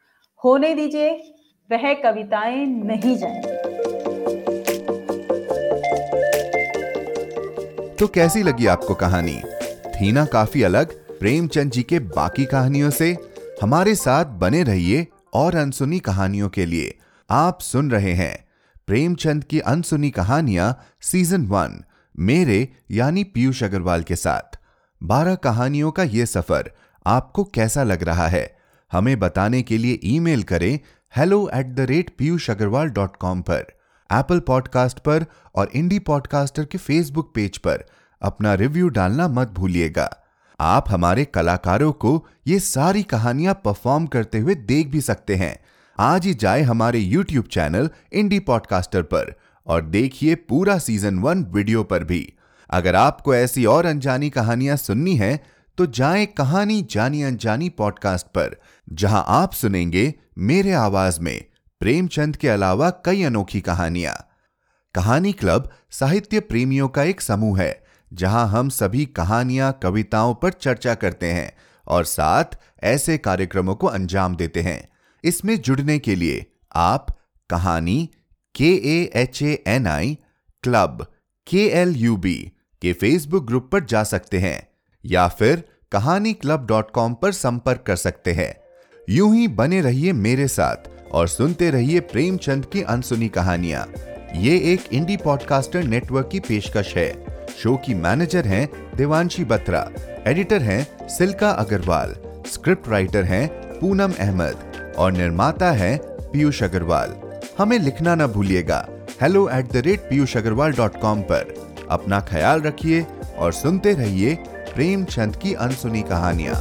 होने 0.44 0.74
दीजिए, 0.74 1.34
वह 1.70 1.94
कविताएँ 1.94 2.66
नहीं 2.66 3.16
जाएँगी। 3.16 3.72
तो 7.96 8.06
कैसी 8.06 8.42
लगी 8.42 8.66
आपको 8.66 8.94
कहानी? 8.94 9.42
थी 9.86 10.12
ना 10.12 10.24
काफ़ी 10.24 10.62
अलग 10.62 11.01
प्रेमचंद 11.22 11.70
जी 11.70 11.82
के 11.82 11.98
बाकी 11.98 12.44
कहानियों 12.44 12.90
से 12.90 13.16
हमारे 13.62 13.94
साथ 13.94 14.24
बने 14.24 14.62
रहिए 14.62 15.06
और 15.34 15.56
अनसुनी 15.56 15.98
कहानियों 15.98 16.48
के 16.48 16.66
लिए। 16.66 16.98
आप 17.30 17.60
सुन 17.60 17.90
रहे 17.90 18.12
हैं 18.12 18.48
प्रेमचंद 18.86 19.44
की 19.44 19.60
अनसुनी 19.60 20.10
कहानियाँ 20.10 20.78
सीज़न 21.00 21.46
वन, 21.46 21.84
मेरे 22.18 22.68
यानी 22.90 23.24
पीयूष 23.24 23.62
अग्रवाल 23.62 24.02
के 24.02 24.16
साथ। 24.16 24.58
बारह 25.02 25.34
कहानियों 25.34 25.90
का 25.90 26.02
यह 26.02 26.24
सफ़र 26.24 26.70
आपको 27.06 27.44
कैसा 27.44 27.82
लग 27.82 28.02
रहा 28.02 28.26
है? 28.28 28.56
हमें 28.92 29.18
बताने 29.18 29.62
के 29.62 29.78
लिए 29.78 30.00
ईमेल 30.04 30.42
करें 30.42 30.78
hello 31.16 31.50
at 31.54 31.66
the 31.66 31.80
rate 31.80 32.10
Piyush 32.18 32.50
Agarwal 32.50 32.88
dot 32.88 33.16
com 33.16 33.42
पर 33.42 33.66
एप्पल 34.12 34.40
पॉडकास्ट 34.40 34.98
पर 34.98 35.26
और 35.54 35.70
इंडी 35.74 35.98
पॉडकास्टर 35.98 36.64
के 36.64 36.78
फेसबुक 36.78 37.32
पेज 37.34 37.58
पर। 37.58 37.84
अपना 38.22 38.54
रिव्यू 38.54 38.88
डालना 38.88 39.28
मत 39.28 39.48
भूलिएगा। 39.48 40.10
आप 40.62 40.90
हमारे 40.90 41.24
कलाकारों 41.24 41.92
को 41.92 42.10
ये 42.46 42.58
सारी 42.58 43.02
कहानियाँ 43.02 43.54
परफॉर्म 43.64 44.06
करते 44.06 44.38
हुए 44.38 44.54
देख 44.54 44.88
भी 44.88 45.00
सकते 45.00 45.36
हैं। 45.36 45.56
आज 45.98 46.26
ही 46.26 46.34
जाए 46.34 46.62
हमारे 46.62 46.98
यूट्यूब 46.98 47.44
चैनल 47.44 47.88
इंडी 48.12 48.38
पॉडकास्टर 48.40 49.02
पर 49.02 49.34
और 49.66 49.82
देखिए 49.86 50.34
पूरा 50.34 50.78
सीज़न 50.78 51.18
वन 51.18 51.42
वीडियो 51.44 51.82
पर 51.84 52.04
भी। 52.04 52.22
अगर 52.70 52.96
आपको 52.96 53.34
ऐसी 53.34 53.64
और 53.64 53.86
अनजानी 53.86 54.30
कहानियाँ 54.30 54.76
सुननी 54.76 55.16
है 55.16 55.38
तो 55.78 55.86
जाएँ 55.88 56.26
कहानी 56.26 56.80
जानी 56.90 57.22
अनजानी 57.22 57.68
पॉडकास्ट 57.68 58.26
पर, 58.26 58.56
जहाँ 58.88 59.24
आप 59.28 59.52
सुनेंगे 59.52 60.14
मेरे 60.38 60.72
आवाज़ 60.72 61.20
में 61.20 61.44
प्रेमचंद 61.80 62.36
के 62.36 62.48
अलावा 62.48 62.90
कई 63.04 63.22
अनोखी 63.22 63.60
कहानियाँ। 63.60 64.16
कहानी 64.94 65.32
क्लब 65.32 65.70
साहित्य 65.90 66.40
प्रेमियों 66.40 66.88
का 66.88 67.02
एक 67.02 67.20
समूह 67.20 67.60
है 67.60 67.80
जहाँ 68.12 68.48
हम 68.48 68.68
सभी 68.68 69.04
कहानियाँ, 69.06 69.80
कविताओं 69.82 70.34
पर 70.34 70.52
चर्चा 70.52 70.94
करते 70.94 71.26
हैं 71.26 71.52
और 71.86 72.04
साथ 72.04 72.44
ऐसे 72.82 73.18
कार्यक्रमों 73.18 73.74
को 73.74 73.86
अंजाम 73.86 74.36
देते 74.36 74.60
हैं। 74.60 74.88
इसमें 75.24 75.60
जुड़ने 75.60 75.98
के 75.98 76.14
लिए 76.14 76.46
आप 76.74 77.06
कहानी 77.50 78.10
K 78.54 78.72
A 78.98 79.10
H 79.14 79.42
A 79.42 79.62
N 79.66 79.86
I 79.86 80.18
club 80.62 81.06
K 81.46 81.66
L 81.66 81.94
U 81.96 82.16
B 82.16 82.52
के 82.82 82.92
फेसबुक 82.92 83.46
ग्रुप 83.46 83.68
पर 83.72 83.84
जा 83.84 84.04
सकते 84.04 84.38
हैं 84.38 84.68
या 85.04 85.28
फिर 85.28 85.64
कहानी 85.92 86.32
क्लब 86.32 86.66
डॉट 86.66 86.90
कॉम 86.90 87.14
पर 87.14 87.32
संपर्क 87.32 87.84
कर 87.86 87.96
सकते 87.96 88.32
हैं। 88.32 88.54
यूँ 89.10 89.34
ही 89.36 89.48
बने 89.48 89.80
रहिए 89.80 90.12
मेरे 90.12 90.48
साथ 90.48 90.90
और 91.12 91.28
सुनते 91.28 91.70
रहिए 91.70 92.00
प्रेमचंद 92.00 92.66
की 92.66 92.82
अनसुनी 92.82 93.28
कहानियाँ। 93.28 93.86
ये 94.36 94.56
एक 94.72 94.92
इंडी 94.92 95.16
पॉडकास्टर 95.16 95.82
नेटवर्क 95.82 96.28
की 96.32 96.40
पेशकश 96.40 96.96
है। 96.96 97.31
शो 97.58 97.76
की 97.76 97.94
मैनेजर 97.94 98.46
हैं 98.46 98.68
देवांशी 98.96 99.44
बत्रा, 99.44 99.88
एडिटर 100.26 100.62
हैं 100.62 101.08
सिल्का 101.08 101.50
अग्रवाल, 101.50 102.14
स्क्रिप्ट 102.46 102.88
राइटर 102.88 103.24
हैं 103.24 103.48
पूनम 103.80 104.12
अहमद 104.18 104.94
और 104.98 105.12
निर्माता 105.12 105.70
है 105.70 105.96
पीयूष 106.32 106.62
अग्रवाल। 106.62 107.14
हमें 107.58 107.78
लिखना 107.78 108.14
ना 108.14 108.26
भूलिएगा। 108.26 108.86
Hello 109.22 109.48
at 109.48 109.72
the 109.72 109.76
rate 109.76 110.00
Piyush 110.00 110.36
Agarwal 110.36 110.72
dot 110.72 111.00
com 111.00 111.20
पर। 111.22 111.54
अपना 111.90 112.20
ख्याल 112.20 112.60
रखिए 112.60 113.06
और 113.38 113.52
सुनते 113.52 113.92
रहिए 113.92 114.34
प्रेमचंद 114.74 115.36
की 115.36 115.54
अनसुनी 115.54 116.02
कहानियाँ। 116.02 116.54